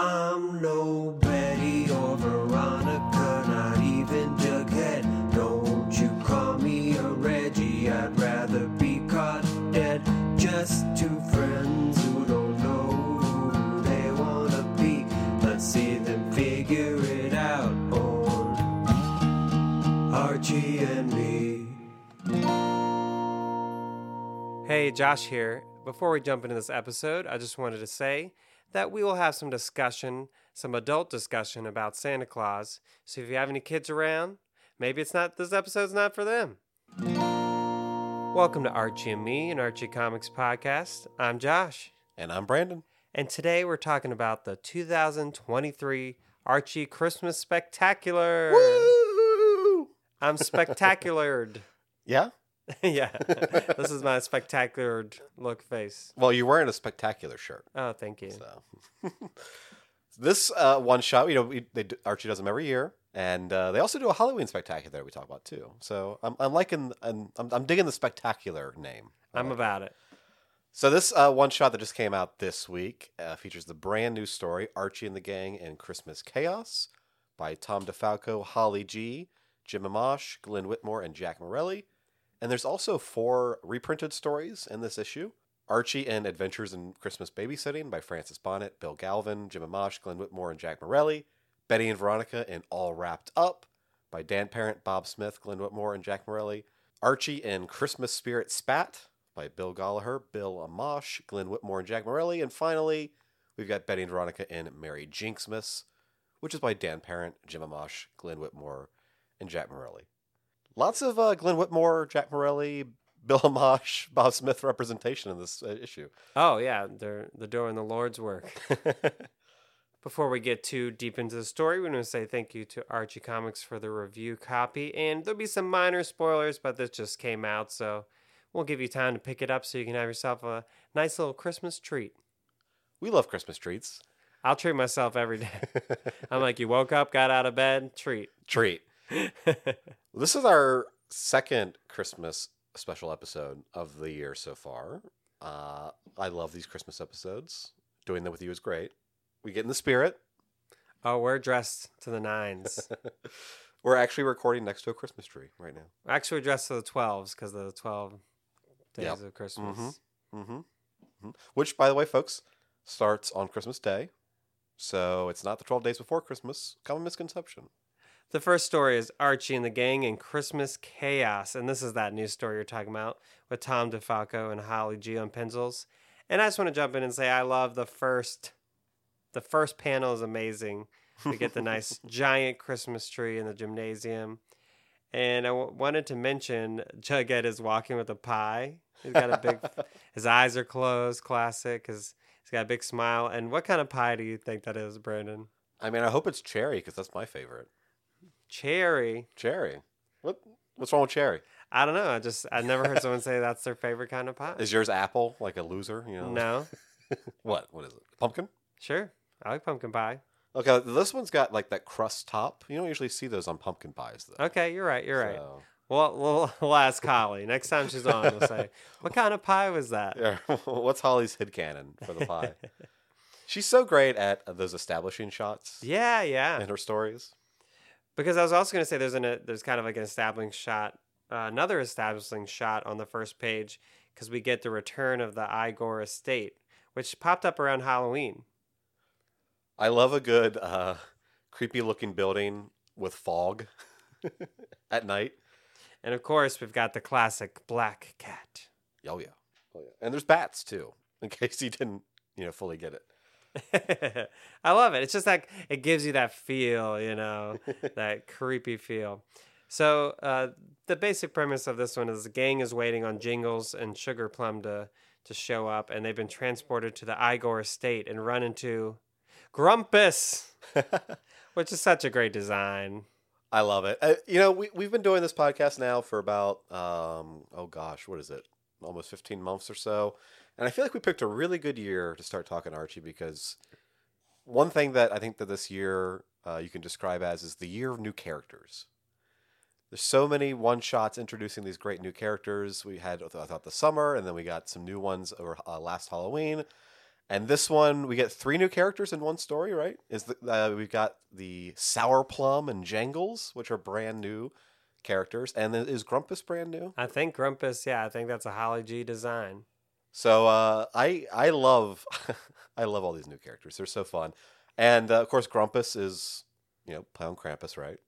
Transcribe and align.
I'm 0.00 0.62
no 0.62 1.10
Betty 1.20 1.90
or 1.90 2.16
Veronica, 2.16 3.44
not 3.48 3.78
even 3.78 4.36
Jughead. 4.36 5.02
Don't 5.34 5.92
you 5.92 6.08
call 6.24 6.56
me 6.58 6.96
a 6.96 7.02
Reggie, 7.02 7.90
I'd 7.90 8.16
rather 8.16 8.68
be 8.68 9.00
caught 9.08 9.42
dead. 9.72 10.00
Just 10.36 10.84
two 10.96 11.20
friends 11.32 12.00
who 12.04 12.24
don't 12.26 12.56
know 12.62 12.86
who 12.86 13.82
they 13.82 14.12
wanna 14.12 14.62
be. 14.76 15.04
Let's 15.44 15.64
see 15.64 15.98
them 15.98 16.30
figure 16.30 17.02
it 17.02 17.34
out 17.34 17.72
on 17.92 20.14
Archie 20.14 20.78
and 20.78 21.12
me. 21.12 21.66
Hey, 24.68 24.92
Josh 24.92 25.26
here. 25.26 25.64
Before 25.84 26.12
we 26.12 26.20
jump 26.20 26.44
into 26.44 26.54
this 26.54 26.70
episode, 26.70 27.26
I 27.26 27.36
just 27.36 27.58
wanted 27.58 27.80
to 27.80 27.86
say 27.88 28.30
that 28.72 28.90
we 28.92 29.02
will 29.02 29.14
have 29.16 29.34
some 29.34 29.50
discussion, 29.50 30.28
some 30.54 30.74
adult 30.74 31.10
discussion 31.10 31.66
about 31.66 31.96
Santa 31.96 32.26
Claus. 32.26 32.80
So 33.04 33.20
if 33.20 33.28
you 33.28 33.36
have 33.36 33.48
any 33.48 33.60
kids 33.60 33.88
around, 33.90 34.38
maybe 34.78 35.00
it's 35.02 35.14
not 35.14 35.36
this 35.36 35.52
episode's 35.52 35.94
not 35.94 36.14
for 36.14 36.24
them. 36.24 36.56
Welcome 38.34 38.62
to 38.64 38.70
Archie 38.70 39.10
and 39.10 39.24
Me, 39.24 39.50
an 39.50 39.58
Archie 39.58 39.88
Comics 39.88 40.28
podcast. 40.28 41.06
I'm 41.18 41.38
Josh, 41.38 41.92
And 42.16 42.30
I'm 42.30 42.46
Brandon. 42.46 42.82
and 43.14 43.28
today 43.28 43.64
we're 43.64 43.76
talking 43.76 44.12
about 44.12 44.44
the 44.44 44.56
2023 44.56 46.16
Archie 46.46 46.86
Christmas 46.86 47.38
Spectacular. 47.38 48.52
Woo! 48.52 49.88
I'm 50.20 50.36
spectaculared. 50.36 51.58
Yeah? 52.04 52.30
yeah, 52.82 53.10
this 53.76 53.90
is 53.90 54.02
my 54.02 54.18
spectacular 54.18 55.06
look 55.36 55.62
face. 55.62 56.12
Well, 56.16 56.32
you're 56.32 56.46
wearing 56.46 56.68
a 56.68 56.72
spectacular 56.72 57.36
shirt. 57.36 57.64
Oh, 57.74 57.92
thank 57.92 58.22
you. 58.22 58.30
So 58.30 58.62
this 60.18 60.52
uh, 60.56 60.80
one 60.80 61.00
shot, 61.00 61.28
you 61.28 61.34
know, 61.34 61.42
we, 61.42 61.66
they 61.74 61.86
Archie 62.04 62.28
does 62.28 62.38
them 62.38 62.48
every 62.48 62.66
year, 62.66 62.94
and 63.14 63.52
uh, 63.52 63.72
they 63.72 63.80
also 63.80 63.98
do 63.98 64.08
a 64.08 64.12
Halloween 64.12 64.46
spectacular 64.46 64.98
that 64.98 65.04
we 65.04 65.10
talk 65.10 65.24
about 65.24 65.44
too. 65.44 65.72
So 65.80 66.18
I'm, 66.22 66.36
I'm 66.38 66.52
liking, 66.52 66.92
I'm, 67.02 67.30
I'm, 67.36 67.48
I'm 67.52 67.64
digging 67.64 67.86
the 67.86 67.92
spectacular 67.92 68.74
name. 68.76 69.10
I'm 69.34 69.50
it. 69.50 69.52
about 69.52 69.82
it. 69.82 69.94
So 70.72 70.90
this 70.90 71.12
uh, 71.16 71.32
one 71.32 71.50
shot 71.50 71.72
that 71.72 71.78
just 71.78 71.94
came 71.94 72.14
out 72.14 72.38
this 72.38 72.68
week 72.68 73.10
uh, 73.18 73.36
features 73.36 73.64
the 73.64 73.74
brand 73.74 74.14
new 74.14 74.26
story 74.26 74.68
Archie 74.76 75.06
and 75.06 75.16
the 75.16 75.20
Gang 75.20 75.56
in 75.56 75.76
Christmas 75.76 76.22
Chaos 76.22 76.88
by 77.36 77.54
Tom 77.54 77.84
DeFalco, 77.84 78.44
Holly 78.44 78.84
G, 78.84 79.28
Jim 79.64 79.82
Amash, 79.82 80.40
Glenn 80.42 80.68
Whitmore, 80.68 81.02
and 81.02 81.14
Jack 81.14 81.40
Morelli. 81.40 81.86
And 82.40 82.50
there's 82.50 82.64
also 82.64 82.98
four 82.98 83.58
reprinted 83.62 84.12
stories 84.12 84.68
in 84.70 84.80
this 84.80 84.98
issue. 84.98 85.32
Archie 85.68 86.08
and 86.08 86.26
Adventures 86.26 86.72
in 86.72 86.94
Christmas 86.98 87.30
Babysitting 87.30 87.90
by 87.90 88.00
Francis 88.00 88.38
Bonnet, 88.38 88.80
Bill 88.80 88.94
Galvan, 88.94 89.48
Jim 89.48 89.62
Amash, 89.62 90.00
Glenn 90.00 90.16
Whitmore, 90.16 90.50
and 90.50 90.58
Jack 90.58 90.80
Morelli. 90.80 91.26
Betty 91.68 91.88
and 91.88 91.98
Veronica 91.98 92.50
in 92.52 92.62
All 92.70 92.94
Wrapped 92.94 93.30
Up 93.36 93.66
by 94.10 94.22
Dan 94.22 94.48
Parent, 94.48 94.82
Bob 94.82 95.06
Smith, 95.06 95.40
Glenn 95.40 95.58
Whitmore, 95.58 95.94
and 95.94 96.02
Jack 96.02 96.26
Morelli. 96.26 96.64
Archie 97.02 97.44
and 97.44 97.68
Christmas 97.68 98.12
Spirit 98.12 98.50
Spat 98.50 99.08
by 99.34 99.48
Bill 99.48 99.74
Golliher, 99.74 100.22
Bill 100.32 100.66
Amash, 100.66 101.20
Glenn 101.26 101.50
Whitmore, 101.50 101.80
and 101.80 101.88
Jack 101.88 102.06
Morelli. 102.06 102.40
And 102.40 102.52
finally, 102.52 103.12
we've 103.56 103.68
got 103.68 103.86
Betty 103.86 104.02
and 104.02 104.10
Veronica 104.10 104.50
in 104.52 104.70
Merry 104.74 105.06
Jinxmas, 105.06 105.84
which 106.40 106.54
is 106.54 106.60
by 106.60 106.72
Dan 106.72 107.00
Parent, 107.00 107.34
Jim 107.46 107.60
Amash, 107.60 108.06
Glenn 108.16 108.40
Whitmore, 108.40 108.88
and 109.38 109.50
Jack 109.50 109.70
Morelli. 109.70 110.08
Lots 110.78 111.02
of 111.02 111.18
uh, 111.18 111.34
Glenn 111.34 111.56
Whitmore, 111.56 112.06
Jack 112.06 112.30
Morelli, 112.30 112.84
Bill 113.26 113.40
Amash, 113.40 114.06
Bob 114.14 114.32
Smith 114.32 114.62
representation 114.62 115.28
in 115.28 115.40
this 115.40 115.60
uh, 115.60 115.76
issue. 115.82 116.08
Oh 116.36 116.58
yeah, 116.58 116.86
they're 116.88 117.30
they're 117.36 117.48
doing 117.48 117.74
the 117.74 117.82
Lord's 117.82 118.20
work. 118.20 118.48
Before 120.04 120.30
we 120.30 120.38
get 120.38 120.62
too 120.62 120.92
deep 120.92 121.18
into 121.18 121.34
the 121.34 121.44
story, 121.44 121.80
we 121.80 121.90
want 121.90 121.96
to 121.96 122.04
say 122.04 122.26
thank 122.26 122.54
you 122.54 122.64
to 122.66 122.84
Archie 122.88 123.18
Comics 123.18 123.60
for 123.60 123.80
the 123.80 123.90
review 123.90 124.36
copy, 124.36 124.94
and 124.94 125.24
there'll 125.24 125.36
be 125.36 125.46
some 125.46 125.68
minor 125.68 126.04
spoilers, 126.04 126.60
but 126.60 126.76
this 126.76 126.90
just 126.90 127.18
came 127.18 127.44
out, 127.44 127.72
so 127.72 128.04
we'll 128.52 128.62
give 128.62 128.80
you 128.80 128.86
time 128.86 129.14
to 129.14 129.20
pick 129.20 129.42
it 129.42 129.50
up 129.50 129.64
so 129.64 129.78
you 129.78 129.84
can 129.84 129.96
have 129.96 130.06
yourself 130.06 130.44
a 130.44 130.64
nice 130.94 131.18
little 131.18 131.34
Christmas 131.34 131.80
treat. 131.80 132.12
we 133.00 133.10
love 133.10 133.26
Christmas 133.26 133.58
treats. 133.58 134.00
I'll 134.44 134.54
treat 134.54 134.76
myself 134.76 135.16
every 135.16 135.38
day. 135.38 135.60
I'm 136.30 136.40
like, 136.40 136.60
you 136.60 136.68
woke 136.68 136.92
up, 136.92 137.12
got 137.12 137.32
out 137.32 137.46
of 137.46 137.56
bed, 137.56 137.96
treat. 137.96 138.28
Treat. 138.46 138.82
This 140.18 140.34
is 140.34 140.44
our 140.44 140.86
second 141.10 141.78
Christmas 141.88 142.48
special 142.74 143.12
episode 143.12 143.62
of 143.72 143.98
the 143.98 144.10
year 144.10 144.34
so 144.34 144.56
far. 144.56 145.00
Uh, 145.40 145.90
I 146.16 146.26
love 146.26 146.50
these 146.52 146.66
Christmas 146.66 147.00
episodes. 147.00 147.70
Doing 148.04 148.24
them 148.24 148.32
with 148.32 148.42
you 148.42 148.50
is 148.50 148.58
great. 148.58 148.90
We 149.44 149.52
get 149.52 149.62
in 149.62 149.68
the 149.68 149.74
spirit. 149.74 150.18
oh, 151.04 151.18
we're 151.18 151.38
dressed 151.38 151.90
to 152.02 152.10
the 152.10 152.18
nines. 152.20 152.88
We're 153.84 153.94
actually 153.94 154.24
recording 154.24 154.64
next 154.64 154.82
to 154.82 154.90
a 154.90 154.94
Christmas 154.94 155.24
tree 155.24 155.50
right 155.56 155.72
now. 155.72 155.86
Actually, 156.08 156.38
we're 156.38 156.44
dressed 156.44 156.66
to 156.66 156.74
the 156.74 156.82
12s 156.82 157.36
because 157.36 157.54
of 157.54 157.64
the 157.64 157.70
12 157.70 158.14
days 158.94 159.04
Yep. 159.04 159.20
of 159.20 159.34
Christmas. 159.34 159.78
Mhm. 159.78 159.98
Mm-hmm. 160.34 160.58
hmm 161.22 161.30
Which, 161.54 161.76
by 161.76 161.86
the 161.88 161.94
way, 161.94 162.04
folks, 162.04 162.42
starts 162.84 163.30
on 163.30 163.46
Christmas 163.46 163.78
Day. 163.78 164.10
So 164.76 165.28
it's 165.28 165.44
not 165.44 165.58
the 165.58 165.64
12 165.64 165.84
days 165.84 165.98
before 165.98 166.20
Christmas. 166.20 166.74
Common 166.82 167.04
misconception. 167.04 167.68
The 168.30 168.40
first 168.40 168.66
story 168.66 168.98
is 168.98 169.10
Archie 169.18 169.56
and 169.56 169.64
the 169.64 169.70
Gang 169.70 170.02
in 170.02 170.18
Christmas 170.18 170.76
Chaos. 170.76 171.54
And 171.54 171.66
this 171.66 171.82
is 171.82 171.94
that 171.94 172.12
news 172.12 172.32
story 172.32 172.56
you're 172.56 172.64
talking 172.64 172.90
about 172.90 173.16
with 173.48 173.60
Tom 173.60 173.90
DeFalco 173.90 174.52
and 174.52 174.60
Holly 174.60 174.98
G 174.98 175.16
on 175.16 175.30
pencils. 175.30 175.86
And 176.28 176.42
I 176.42 176.46
just 176.48 176.58
want 176.58 176.68
to 176.68 176.74
jump 176.74 176.94
in 176.94 177.02
and 177.02 177.14
say 177.14 177.30
I 177.30 177.40
love 177.40 177.74
the 177.74 177.86
first 177.86 178.52
the 179.32 179.40
first 179.40 179.78
panel 179.78 180.12
is 180.12 180.20
amazing. 180.20 180.86
We 181.24 181.38
get 181.38 181.54
the 181.54 181.62
nice 181.62 182.00
giant 182.06 182.58
Christmas 182.58 183.08
tree 183.08 183.38
in 183.38 183.46
the 183.46 183.54
gymnasium. 183.54 184.40
And 185.12 185.46
I 185.46 185.50
w- 185.50 185.72
wanted 185.72 186.06
to 186.06 186.16
mention 186.16 186.82
Jughead 187.00 187.44
is 187.44 187.62
walking 187.62 187.96
with 187.96 188.10
a 188.10 188.14
pie. 188.14 188.76
He's 189.02 189.12
got 189.12 189.30
a 189.30 189.38
big, 189.38 189.60
his 190.12 190.26
eyes 190.26 190.56
are 190.56 190.64
closed, 190.64 191.24
classic, 191.24 191.82
because 191.82 192.14
he's 192.42 192.50
got 192.50 192.62
a 192.62 192.68
big 192.68 192.82
smile. 192.82 193.26
And 193.26 193.50
what 193.50 193.64
kind 193.64 193.80
of 193.80 193.88
pie 193.88 194.16
do 194.16 194.22
you 194.22 194.36
think 194.36 194.64
that 194.64 194.76
is, 194.76 194.98
Brandon? 194.98 195.46
I 195.80 195.90
mean, 195.90 196.02
I 196.02 196.10
hope 196.10 196.26
it's 196.26 196.42
cherry 196.42 196.78
because 196.78 196.94
that's 196.94 197.14
my 197.14 197.24
favorite. 197.24 197.68
Cherry. 198.48 199.28
Cherry. 199.36 199.80
What? 200.22 200.38
What's 200.76 200.92
wrong 200.92 201.02
with 201.02 201.10
cherry? 201.10 201.40
I 201.72 201.84
don't 201.84 201.94
know. 201.94 202.08
I 202.08 202.18
just 202.18 202.46
I 202.52 202.60
never 202.62 202.86
heard 202.88 203.02
someone 203.02 203.20
say 203.20 203.40
that's 203.40 203.62
their 203.64 203.74
favorite 203.74 204.08
kind 204.10 204.28
of 204.28 204.36
pie. 204.36 204.54
Is 204.58 204.72
yours 204.72 204.88
apple, 204.88 205.36
like 205.40 205.56
a 205.56 205.62
loser? 205.62 206.04
You 206.08 206.14
know? 206.16 206.30
No, 206.32 206.66
What? 207.42 207.66
What 207.72 207.84
is 207.84 207.92
it? 207.92 208.00
Pumpkin? 208.20 208.48
sure. 208.80 209.12
I 209.42 209.50
like 209.50 209.64
pumpkin 209.64 209.92
pie. 209.92 210.20
Okay, 210.56 210.80
this 210.84 211.12
one's 211.14 211.30
got 211.30 211.52
like 211.52 211.70
that 211.70 211.84
crust 211.84 212.26
top. 212.28 212.64
You 212.68 212.76
don't 212.78 212.86
usually 212.88 213.08
see 213.08 213.26
those 213.26 213.46
on 213.48 213.58
pumpkin 213.58 213.92
pies, 213.92 214.28
though. 214.28 214.44
Okay, 214.46 214.72
you're 214.72 214.84
right. 214.86 215.04
You're 215.04 215.20
right. 215.20 215.36
So, 215.36 215.62
Well, 215.88 216.16
we'll, 216.16 216.52
we'll 216.60 216.74
ask 216.74 217.04
Holly 217.04 217.44
next 217.46 217.68
time 217.68 217.88
she's 217.88 218.06
on. 218.06 218.22
We'll 218.38 218.48
say, 218.48 218.70
"What 219.00 219.12
kind 219.14 219.32
of 219.34 219.42
pie 219.42 219.70
was 219.70 219.90
that?" 219.90 220.16
yeah. 220.18 220.38
What's 220.64 221.00
Holly's 221.00 221.34
head 221.36 221.52
canon 221.52 221.94
for 222.04 222.12
the 222.14 222.24
pie? 222.26 222.54
She's 223.46 223.66
so 223.66 223.84
great 223.84 224.16
at 224.16 224.42
those 224.58 224.74
establishing 224.74 225.30
shots 225.30 225.78
Yeah, 225.82 226.22
yeah. 226.22 226.60
in 226.60 226.68
her 226.68 226.76
stories. 226.76 227.34
Because 228.18 228.36
I 228.36 228.42
was 228.42 228.52
also 228.52 228.72
going 228.72 228.82
to 228.82 228.84
say 228.84 228.98
there's 228.98 229.14
an 229.14 229.24
a, 229.24 229.38
there's 229.38 229.62
kind 229.62 229.78
of 229.78 229.84
like 229.84 229.96
an 229.96 230.02
establishing 230.02 230.50
shot, 230.50 230.98
uh, 231.30 231.46
another 231.46 231.78
establishing 231.78 232.46
shot 232.46 232.84
on 232.84 232.98
the 232.98 233.06
first 233.06 233.38
page 233.38 233.80
because 234.12 234.28
we 234.28 234.40
get 234.40 234.62
the 234.62 234.70
return 234.70 235.20
of 235.20 235.36
the 235.36 235.46
Igor 235.48 236.02
estate, 236.02 236.54
which 236.94 237.20
popped 237.20 237.46
up 237.46 237.60
around 237.60 237.82
Halloween. 237.82 238.42
I 239.78 239.86
love 239.86 240.12
a 240.12 240.18
good 240.18 240.56
uh, 240.56 240.96
creepy 241.52 241.80
looking 241.80 242.12
building 242.12 242.70
with 242.96 243.14
fog 243.14 243.66
at 244.90 245.06
night. 245.06 245.34
And 246.02 246.12
of 246.12 246.24
course, 246.24 246.60
we've 246.60 246.72
got 246.72 246.94
the 246.94 247.00
classic 247.00 247.64
black 247.68 248.16
cat. 248.18 248.66
Oh 249.06 249.20
yeah. 249.20 249.26
Oh 249.76 249.82
yeah. 249.84 249.92
And 250.02 250.12
there's 250.12 250.24
bats 250.24 250.64
too, 250.64 250.92
in 251.22 251.28
case 251.28 251.62
you 251.62 251.70
didn't, 251.70 252.02
you 252.36 252.44
know, 252.44 252.50
fully 252.50 252.78
get 252.78 252.94
it. 252.94 253.02
I 254.64 254.72
love 254.72 254.94
it. 254.94 255.02
It's 255.02 255.12
just 255.12 255.26
like 255.26 255.48
it 255.68 255.82
gives 255.82 256.04
you 256.06 256.12
that 256.12 256.32
feel, 256.32 257.00
you 257.00 257.14
know, 257.14 257.58
that 257.96 258.26
creepy 258.26 258.76
feel. 258.76 259.22
So 259.68 260.14
uh, 260.22 260.48
the 260.86 260.96
basic 260.96 261.34
premise 261.34 261.66
of 261.66 261.76
this 261.76 261.96
one 261.96 262.08
is 262.08 262.24
the 262.24 262.30
gang 262.30 262.60
is 262.60 262.72
waiting 262.72 263.04
on 263.04 263.18
Jingles 263.18 263.74
and 263.74 263.96
Sugar 263.96 264.28
Plum 264.28 264.62
to 264.62 264.88
to 265.24 265.34
show 265.34 265.68
up, 265.68 265.90
and 265.90 266.04
they've 266.04 266.16
been 266.16 266.28
transported 266.28 266.96
to 266.96 267.04
the 267.04 267.16
Igor 267.20 267.60
estate 267.60 268.08
and 268.08 268.24
run 268.24 268.42
into 268.42 268.96
Grumpus, 269.52 270.54
which 271.54 271.70
is 271.70 271.80
such 271.82 272.04
a 272.04 272.10
great 272.10 272.32
design. 272.32 273.04
I 273.52 273.60
love 273.60 273.84
it. 273.84 273.98
Uh, 274.00 274.14
you 274.26 274.38
know, 274.38 274.50
we 274.50 274.70
we've 274.74 274.90
been 274.90 275.02
doing 275.02 275.22
this 275.22 275.32
podcast 275.32 275.78
now 275.78 276.00
for 276.00 276.18
about 276.18 276.60
um 276.70 277.44
oh 277.54 277.66
gosh, 277.70 278.08
what 278.08 278.18
is 278.18 278.30
it? 278.30 278.46
Almost 278.82 279.10
15 279.10 279.42
months 279.42 279.68
or 279.70 279.74
so. 279.74 280.16
And 280.58 280.66
I 280.66 280.70
feel 280.70 280.84
like 280.84 280.92
we 280.92 281.00
picked 281.00 281.22
a 281.22 281.26
really 281.26 281.58
good 281.58 281.78
year 281.78 282.16
to 282.16 282.22
start 282.24 282.44
talking 282.44 282.74
Archie 282.74 283.00
because 283.00 283.56
one 284.44 284.70
thing 284.70 284.92
that 284.92 285.12
I 285.12 285.18
think 285.18 285.38
that 285.38 285.46
this 285.46 285.70
year 285.70 286.24
uh, 286.44 286.56
you 286.56 286.68
can 286.68 286.80
describe 286.80 287.22
as 287.22 287.42
is 287.42 287.56
the 287.56 287.68
year 287.68 287.92
of 287.92 288.00
new 288.00 288.12
characters. 288.12 288.86
There's 289.90 290.02
so 290.02 290.28
many 290.28 290.52
one 290.52 290.80
shots 290.80 291.16
introducing 291.16 291.64
these 291.64 291.76
great 291.76 292.02
new 292.02 292.12
characters. 292.12 292.84
We 292.84 292.98
had 292.98 293.22
I 293.22 293.44
thought 293.46 293.64
the 293.64 293.70
summer, 293.70 294.14
and 294.14 294.26
then 294.26 294.34
we 294.34 294.42
got 294.42 294.68
some 294.68 294.84
new 294.84 295.00
ones 295.00 295.32
over 295.38 295.56
uh, 295.66 295.80
last 295.80 296.10
Halloween, 296.10 296.64
And 297.30 297.46
this 297.46 297.68
one, 297.68 298.06
we 298.06 298.16
get 298.16 298.32
three 298.32 298.56
new 298.56 298.68
characters 298.68 299.12
in 299.12 299.20
one 299.20 299.36
story, 299.36 299.72
right? 299.72 299.96
Is 300.08 300.24
the, 300.24 300.36
uh, 300.46 300.74
we've 300.74 300.90
got 300.90 301.16
the 301.32 301.74
Sour 301.76 302.24
Plum 302.24 302.68
and 302.68 302.84
Jangles, 302.84 303.50
which 303.54 303.70
are 303.70 303.76
brand 303.76 304.20
new 304.20 304.50
characters, 305.02 305.52
and 305.52 305.74
then 305.74 305.86
is 305.86 306.02
Grumpus 306.02 306.40
brand 306.42 306.70
new? 306.70 306.94
I 306.96 307.06
think 307.06 307.34
Grumpus, 307.34 307.86
yeah, 307.86 308.04
I 308.04 308.08
think 308.08 308.28
that's 308.28 308.46
a 308.46 308.52
Holly 308.52 308.82
G 308.82 309.04
design. 309.04 309.64
So 310.12 310.46
uh, 310.46 310.86
I 310.94 311.26
I 311.32 311.50
love 311.50 312.04
I 312.76 312.84
love 312.84 313.04
all 313.04 313.12
these 313.12 313.28
new 313.28 313.38
characters. 313.38 313.76
They're 313.76 313.86
so 313.86 314.04
fun, 314.04 314.32
and 314.76 315.10
uh, 315.10 315.20
of 315.20 315.28
course 315.28 315.46
Grumpus 315.46 315.96
is 315.96 316.44
you 316.86 316.94
know 316.94 317.06
play 317.14 317.26
on 317.26 317.36
Krampus, 317.36 317.76
right? 317.76 317.98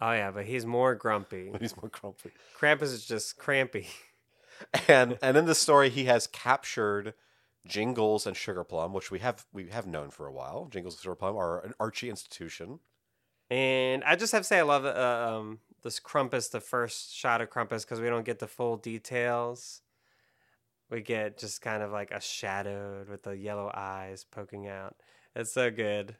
Oh 0.00 0.12
yeah, 0.12 0.30
but 0.30 0.46
he's 0.46 0.64
more 0.64 0.94
grumpy. 0.94 1.52
He's 1.60 1.76
more 1.76 1.90
grumpy. 1.90 2.30
Krampus 2.58 2.84
is 2.84 3.04
just 3.04 3.36
crampy. 3.36 3.86
and 4.88 5.18
and 5.22 5.36
in 5.36 5.44
the 5.44 5.54
story 5.54 5.90
he 5.90 6.04
has 6.04 6.26
captured 6.26 7.14
Jingles 7.66 8.26
and 8.26 8.36
Sugar 8.36 8.64
Plum, 8.64 8.94
which 8.94 9.10
we 9.10 9.18
have 9.18 9.44
we 9.52 9.68
have 9.68 9.86
known 9.86 10.10
for 10.10 10.26
a 10.26 10.32
while. 10.32 10.68
Jingles 10.70 10.94
and 10.94 11.02
Sugar 11.02 11.16
Plum 11.16 11.36
are 11.36 11.60
an 11.60 11.74
Archie 11.78 12.08
institution. 12.08 12.80
And 13.50 14.04
I 14.04 14.14
just 14.14 14.32
have 14.32 14.42
to 14.42 14.46
say, 14.46 14.60
I 14.60 14.62
love 14.62 14.84
uh, 14.86 15.36
um, 15.38 15.58
this 15.82 15.98
Grumpus, 15.98 16.48
the 16.48 16.60
first 16.60 17.12
shot 17.12 17.40
of 17.40 17.50
Grumpus, 17.50 17.84
because 17.84 18.00
we 18.00 18.08
don't 18.08 18.24
get 18.24 18.38
the 18.38 18.46
full 18.46 18.76
details. 18.76 19.82
We 20.90 21.02
get 21.02 21.38
just 21.38 21.62
kind 21.62 21.82
of 21.82 21.92
like 21.92 22.10
a 22.10 22.20
shadowed 22.20 23.08
with 23.08 23.22
the 23.22 23.36
yellow 23.36 23.70
eyes 23.72 24.24
poking 24.24 24.66
out. 24.66 24.96
It's 25.34 25.52
so 25.52 25.70
good. 25.70 26.16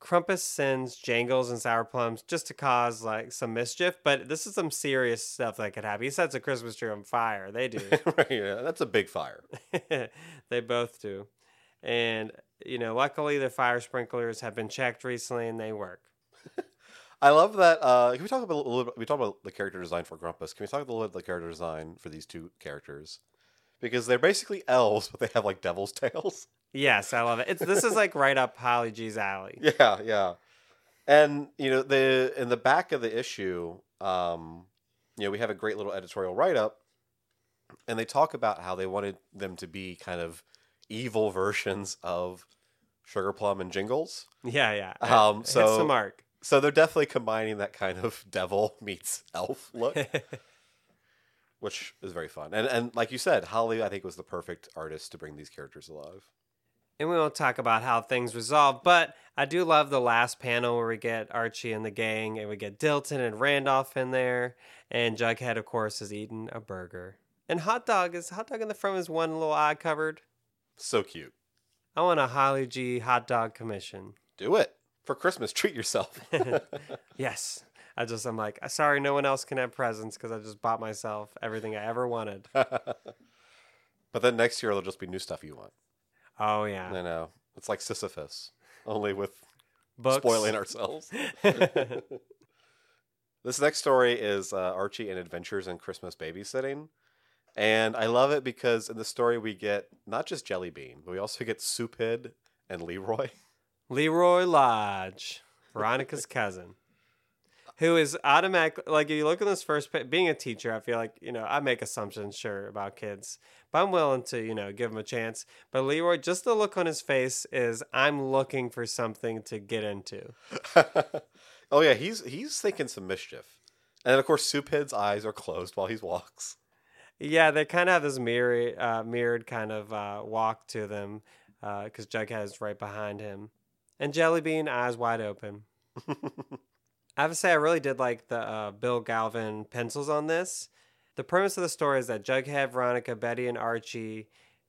Grumpus 0.00 0.44
sends 0.44 0.96
Jangles 0.96 1.50
and 1.50 1.60
Sour 1.60 1.84
Plums 1.84 2.22
just 2.22 2.46
to 2.46 2.54
cause 2.54 3.02
like 3.02 3.32
some 3.32 3.52
mischief, 3.52 3.98
but 4.04 4.28
this 4.28 4.46
is 4.46 4.54
some 4.54 4.70
serious 4.70 5.26
stuff 5.26 5.56
that 5.56 5.72
could 5.72 5.84
happen. 5.84 6.04
He 6.04 6.10
sets 6.10 6.34
a 6.34 6.40
Christmas 6.40 6.76
tree 6.76 6.88
on 6.88 7.02
fire. 7.02 7.50
They 7.50 7.68
do. 7.68 7.80
right, 8.16 8.30
yeah, 8.30 8.54
that's 8.62 8.80
a 8.80 8.86
big 8.86 9.08
fire. 9.08 9.42
they 10.50 10.60
both 10.60 11.00
do. 11.02 11.26
And, 11.82 12.32
you 12.64 12.78
know, 12.78 12.94
luckily 12.94 13.38
the 13.38 13.50
fire 13.50 13.80
sprinklers 13.80 14.40
have 14.40 14.54
been 14.54 14.68
checked 14.68 15.04
recently 15.04 15.48
and 15.48 15.58
they 15.58 15.72
work. 15.72 16.00
I 17.22 17.30
love 17.30 17.56
that. 17.56 17.78
Uh, 17.82 18.12
can 18.12 18.22
we 18.22 18.28
talk 18.28 18.44
about 18.44 18.54
a 18.54 18.68
little 18.68 18.84
bit? 18.84 18.94
We 18.96 19.04
talked 19.04 19.20
about 19.20 19.42
the 19.42 19.50
character 19.50 19.80
design 19.80 20.04
for 20.04 20.16
Grumpus. 20.16 20.54
Can 20.54 20.62
we 20.62 20.68
talk 20.68 20.78
a 20.80 20.84
little 20.84 21.00
bit 21.00 21.06
about 21.06 21.18
the 21.18 21.24
character 21.24 21.48
design 21.48 21.96
for 21.98 22.08
these 22.08 22.26
two 22.26 22.52
characters? 22.60 23.18
Because 23.80 24.06
they're 24.06 24.18
basically 24.18 24.62
elves, 24.66 25.08
but 25.08 25.20
they 25.20 25.28
have 25.34 25.44
like 25.44 25.60
devil's 25.60 25.92
tails. 26.00 26.48
Yes, 26.72 27.12
I 27.12 27.22
love 27.22 27.38
it. 27.38 27.46
It's 27.48 27.64
this 27.64 27.84
is 27.84 27.94
like 27.94 28.14
right 28.14 28.36
up 28.36 28.56
Holly 28.56 28.90
G's 28.92 29.16
alley. 29.16 29.58
Yeah, 29.78 30.00
yeah. 30.02 30.34
And 31.06 31.48
you 31.56 31.70
know, 31.70 31.82
the 31.82 32.34
in 32.36 32.48
the 32.50 32.56
back 32.56 32.92
of 32.92 33.00
the 33.00 33.18
issue, 33.18 33.78
um, 34.00 34.66
you 35.16 35.24
know, 35.24 35.30
we 35.30 35.38
have 35.38 35.48
a 35.50 35.54
great 35.54 35.76
little 35.78 35.92
editorial 35.92 36.34
write 36.34 36.56
up, 36.56 36.78
and 37.86 37.98
they 37.98 38.04
talk 38.04 38.34
about 38.34 38.60
how 38.60 38.74
they 38.74 38.86
wanted 38.86 39.16
them 39.32 39.56
to 39.56 39.66
be 39.66 39.96
kind 39.96 40.20
of 40.20 40.42
evil 40.90 41.30
versions 41.30 41.96
of 42.02 42.44
Sugar 43.06 43.32
Plum 43.32 43.60
and 43.60 43.72
Jingles. 43.72 44.26
Yeah, 44.44 44.72
yeah. 44.74 44.92
Um, 45.00 45.44
so 45.44 45.78
the 45.78 45.84
mark. 45.84 46.24
so 46.42 46.60
they're 46.60 46.70
definitely 46.70 47.06
combining 47.06 47.56
that 47.58 47.72
kind 47.72 47.98
of 47.98 48.24
devil 48.30 48.76
meets 48.82 49.24
elf 49.34 49.70
look, 49.72 49.96
which 51.60 51.94
is 52.02 52.12
very 52.12 52.28
fun. 52.28 52.54
And 52.54 52.66
and 52.66 52.94
like 52.94 53.12
you 53.12 53.18
said, 53.18 53.46
Holly, 53.46 53.82
I 53.82 53.88
think 53.88 54.04
was 54.04 54.16
the 54.16 54.22
perfect 54.22 54.68
artist 54.76 55.12
to 55.12 55.18
bring 55.18 55.36
these 55.36 55.50
characters 55.50 55.88
alive. 55.88 56.28
And 57.00 57.08
we 57.08 57.16
won't 57.16 57.36
talk 57.36 57.58
about 57.58 57.82
how 57.82 58.00
things 58.00 58.34
resolve, 58.34 58.82
but 58.82 59.14
I 59.36 59.44
do 59.44 59.64
love 59.64 59.88
the 59.88 60.00
last 60.00 60.40
panel 60.40 60.76
where 60.76 60.88
we 60.88 60.96
get 60.96 61.32
Archie 61.32 61.72
and 61.72 61.84
the 61.84 61.92
gang, 61.92 62.40
and 62.40 62.48
we 62.48 62.56
get 62.56 62.80
Dilton 62.80 63.20
and 63.20 63.38
Randolph 63.38 63.96
in 63.96 64.10
there, 64.10 64.56
and 64.90 65.16
Jughead, 65.16 65.56
of 65.56 65.64
course, 65.64 66.02
is 66.02 66.12
eating 66.12 66.48
a 66.50 66.58
burger. 66.58 67.18
And 67.48 67.60
Hot 67.60 67.86
Dog 67.86 68.16
is 68.16 68.30
Hot 68.30 68.48
Dog 68.48 68.62
in 68.62 68.68
the 68.68 68.74
front 68.74 68.98
is 68.98 69.08
one 69.08 69.32
little 69.32 69.52
eye 69.52 69.76
covered. 69.76 70.22
So 70.76 71.04
cute. 71.04 71.34
I 71.96 72.02
want 72.02 72.20
a 72.20 72.28
Holly 72.28 72.66
G 72.66 73.00
hot 73.00 73.26
dog 73.26 73.54
commission. 73.54 74.14
Do 74.36 74.54
it 74.56 74.74
for 75.04 75.14
Christmas. 75.14 75.52
Treat 75.52 75.74
yourself. 75.74 76.20
Yes. 77.16 77.64
I 77.98 78.04
just 78.04 78.24
I'm 78.26 78.36
like 78.36 78.60
sorry, 78.68 79.00
no 79.00 79.12
one 79.12 79.26
else 79.26 79.44
can 79.44 79.58
have 79.58 79.72
presents 79.72 80.16
because 80.16 80.30
I 80.30 80.38
just 80.38 80.62
bought 80.62 80.78
myself 80.78 81.36
everything 81.42 81.74
I 81.74 81.84
ever 81.84 82.06
wanted. 82.06 82.46
but 82.52 84.22
then 84.22 84.36
next 84.36 84.62
year 84.62 84.70
it'll 84.70 84.82
just 84.82 85.00
be 85.00 85.08
new 85.08 85.18
stuff 85.18 85.42
you 85.42 85.56
want. 85.56 85.72
Oh 86.38 86.64
yeah, 86.64 86.88
I 86.88 87.02
know. 87.02 87.30
It's 87.56 87.68
like 87.68 87.80
Sisyphus, 87.80 88.52
only 88.86 89.12
with 89.12 89.32
books. 89.98 90.18
spoiling 90.18 90.54
ourselves. 90.54 91.10
this 91.42 92.04
next 93.60 93.78
story 93.78 94.12
is 94.12 94.52
uh, 94.52 94.72
Archie 94.74 95.10
and 95.10 95.18
Adventures 95.18 95.66
in 95.66 95.78
Christmas 95.78 96.14
Babysitting. 96.14 96.90
And 97.56 97.96
I 97.96 98.06
love 98.06 98.30
it 98.30 98.44
because 98.44 98.88
in 98.88 98.96
the 98.96 99.04
story 99.04 99.38
we 99.38 99.54
get 99.54 99.88
not 100.06 100.24
just 100.24 100.46
Jelly 100.46 100.70
Bean, 100.70 101.02
but 101.04 101.10
we 101.10 101.18
also 101.18 101.44
get 101.44 101.58
Souphead 101.58 102.30
and 102.70 102.80
Leroy. 102.80 103.30
Leroy 103.88 104.44
Lodge, 104.44 105.42
Veronica's 105.74 106.26
cousin, 106.26 106.74
who 107.78 107.96
is 107.96 108.18
automatically 108.24 108.84
like 108.86 109.08
if 109.08 109.16
you 109.16 109.24
look 109.24 109.40
at 109.40 109.46
this 109.46 109.62
first 109.62 109.90
being 110.10 110.28
a 110.28 110.34
teacher, 110.34 110.74
I 110.74 110.80
feel 110.80 110.98
like 110.98 111.14
you 111.20 111.32
know 111.32 111.44
I 111.48 111.60
make 111.60 111.80
assumptions 111.80 112.36
sure 112.36 112.66
about 112.68 112.96
kids, 112.96 113.38
but 113.72 113.82
I'm 113.82 113.92
willing 113.92 114.24
to 114.24 114.44
you 114.44 114.54
know 114.54 114.72
give 114.72 114.90
them 114.90 114.98
a 114.98 115.04
chance. 115.04 115.46
But 115.70 115.82
Leroy, 115.82 116.18
just 116.18 116.44
the 116.44 116.54
look 116.54 116.76
on 116.76 116.86
his 116.86 117.00
face 117.00 117.46
is 117.52 117.82
I'm 117.92 118.30
looking 118.30 118.68
for 118.68 118.84
something 118.84 119.42
to 119.44 119.58
get 119.58 119.84
into. 119.84 120.32
oh 121.70 121.80
yeah, 121.80 121.94
he's 121.94 122.24
he's 122.24 122.60
thinking 122.60 122.88
some 122.88 123.06
mischief. 123.06 123.58
And 124.04 124.12
then 124.12 124.18
of 124.18 124.26
course 124.26 124.50
Souphead's 124.50 124.92
eyes 124.92 125.24
are 125.24 125.32
closed 125.32 125.76
while 125.76 125.86
he 125.86 125.96
walks. 125.96 126.56
Yeah, 127.20 127.50
they 127.50 127.64
kind 127.64 127.88
of 127.88 127.94
have 127.94 128.02
this 128.02 128.18
mirror, 128.18 128.72
uh, 128.78 129.02
mirrored 129.02 129.46
kind 129.46 129.72
of 129.72 129.92
uh, 129.92 130.22
walk 130.24 130.68
to 130.68 130.86
them 130.86 131.22
because 131.60 132.06
Jughead 132.06 132.44
is 132.44 132.60
right 132.60 132.78
behind 132.78 133.20
him, 133.20 133.50
and 133.98 134.12
Jellybean 134.12 134.68
eyes 134.68 134.96
wide 134.96 135.20
open. 135.20 135.62
I 137.18 137.22
have 137.22 137.32
to 137.32 137.34
say, 137.34 137.50
I 137.50 137.54
really 137.54 137.80
did 137.80 137.98
like 137.98 138.28
the 138.28 138.38
uh, 138.38 138.70
Bill 138.70 139.00
Galvan 139.00 139.64
pencils 139.64 140.08
on 140.08 140.28
this. 140.28 140.68
The 141.16 141.24
premise 141.24 141.56
of 141.56 141.64
the 141.64 141.68
story 141.68 141.98
is 141.98 142.06
that 142.06 142.24
Jughead, 142.24 142.70
Veronica, 142.70 143.16
Betty, 143.16 143.48
and 143.48 143.58
Archie 143.58 144.28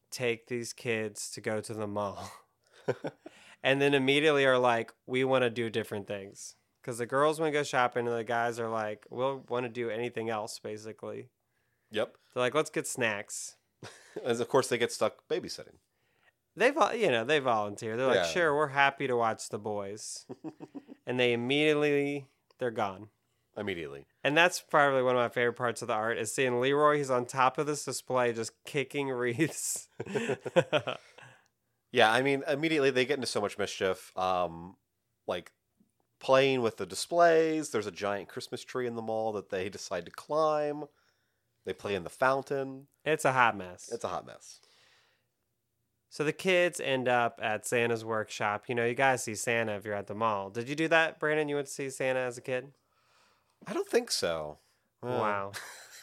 take 0.10 0.48
these 0.48 0.74
kids 0.74 1.30
to 1.32 1.42
go 1.42 1.62
to 1.62 1.74
the 1.76 1.86
mall, 1.86 2.32
and 3.64 3.80
then 3.80 3.94
immediately 3.94 4.48
are 4.48 4.58
like, 4.58 4.92
"We 5.06 5.24
want 5.24 5.44
to 5.44 5.52
do 5.52 5.70
different 5.70 6.08
things." 6.08 6.56
Because 6.82 6.98
the 6.98 7.06
girls 7.06 7.40
want 7.40 7.54
to 7.54 7.60
go 7.60 7.62
shopping, 7.62 8.08
and 8.08 8.18
the 8.18 8.24
guys 8.24 8.60
are 8.60 8.68
like, 8.68 9.06
"We'll 9.12 9.44
want 9.48 9.66
to 9.66 9.70
do 9.70 9.92
anything 9.92 10.32
else." 10.32 10.58
Basically, 10.58 11.30
Yep. 11.92 12.16
they're 12.34 12.42
like, 12.42 12.56
"Let's 12.56 12.72
get 12.72 12.88
snacks." 12.88 13.58
And 14.26 14.42
of 14.42 14.50
course 14.50 14.70
they 14.70 14.80
get 14.80 14.92
stuck 14.92 15.28
babysitting. 15.30 15.78
They 16.56 16.74
you 16.98 17.12
know, 17.12 17.24
they 17.24 17.38
volunteer. 17.38 17.96
They're 17.96 18.08
like, 18.08 18.16
Yeah. 18.16 18.26
"Sure, 18.26 18.56
we're 18.56 18.68
happy 18.70 19.06
to 19.06 19.16
watch 19.16 19.50
the 19.50 19.60
boys." 19.60 20.26
and 21.06 21.20
they 21.20 21.32
immediately 21.32 22.26
they're 22.60 22.72
gone. 22.72 23.10
Immediately. 23.58 24.06
And 24.24 24.38
that's 24.38 24.62
probably 24.62 25.02
one 25.02 25.16
of 25.16 25.22
my 25.22 25.28
favorite 25.28 25.58
parts 25.58 25.82
of 25.82 25.88
the 25.90 25.94
art 25.94 26.18
is 26.18 26.34
seeing 26.34 26.62
Leroy. 26.62 26.98
He's 26.98 27.10
on 27.10 27.26
top 27.26 27.58
of 27.58 27.66
this 27.66 27.84
display, 27.84 28.32
just 28.32 28.54
kicking 28.64 29.10
wreaths. 29.12 29.90
Yeah, 31.92 32.12
I 32.12 32.22
mean, 32.22 32.44
immediately 32.48 32.92
they 32.92 33.06
get 33.06 33.16
into 33.16 33.28
so 33.28 33.42
much 33.42 33.58
mischief. 33.58 34.16
Um, 34.18 34.76
like 35.28 35.52
playing 36.20 36.62
with 36.62 36.78
the 36.78 36.86
displays. 36.86 37.70
There's 37.70 37.88
a 37.88 37.92
giant 37.92 38.30
Christmas 38.30 38.64
tree 38.64 38.88
in 38.88 38.96
the 38.96 39.02
mall 39.02 39.32
that 39.34 39.50
they 39.50 39.70
decide 39.70 40.06
to 40.06 40.12
climb. 40.12 40.86
They 41.66 41.74
play 41.74 41.96
in 41.96 42.04
the 42.04 42.10
fountain. 42.10 42.88
it's 43.06 43.26
a 43.26 43.34
hot 43.34 43.58
mess. 43.58 43.90
It's 43.92 44.04
a 44.04 44.08
hot 44.10 44.26
mess. 44.26 44.60
So 46.10 46.24
the 46.24 46.34
kids 46.34 46.80
end 46.80 47.08
up 47.08 47.40
at 47.42 47.66
Santa's 47.66 48.04
workshop. 48.04 48.66
You 48.68 48.76
know, 48.76 48.86
you 48.86 48.96
guys 48.96 49.24
see 49.24 49.36
Santa 49.36 49.76
if 49.76 49.86
you're 49.86 49.94
at 49.94 50.08
the 50.08 50.16
mall. 50.16 50.50
Did 50.50 50.68
you 50.68 50.76
do 50.76 50.88
that, 50.88 51.20
Brandon? 51.20 51.48
You 51.48 51.56
went 51.56 51.68
to 51.68 51.74
see 51.74 51.90
Santa 51.90 52.20
as 52.20 52.38
a 52.38 52.42
kid? 52.42 52.72
I 53.68 53.74
don't 53.74 53.88
think 53.88 54.10
so. 54.12 54.58
Wow. 55.04 55.52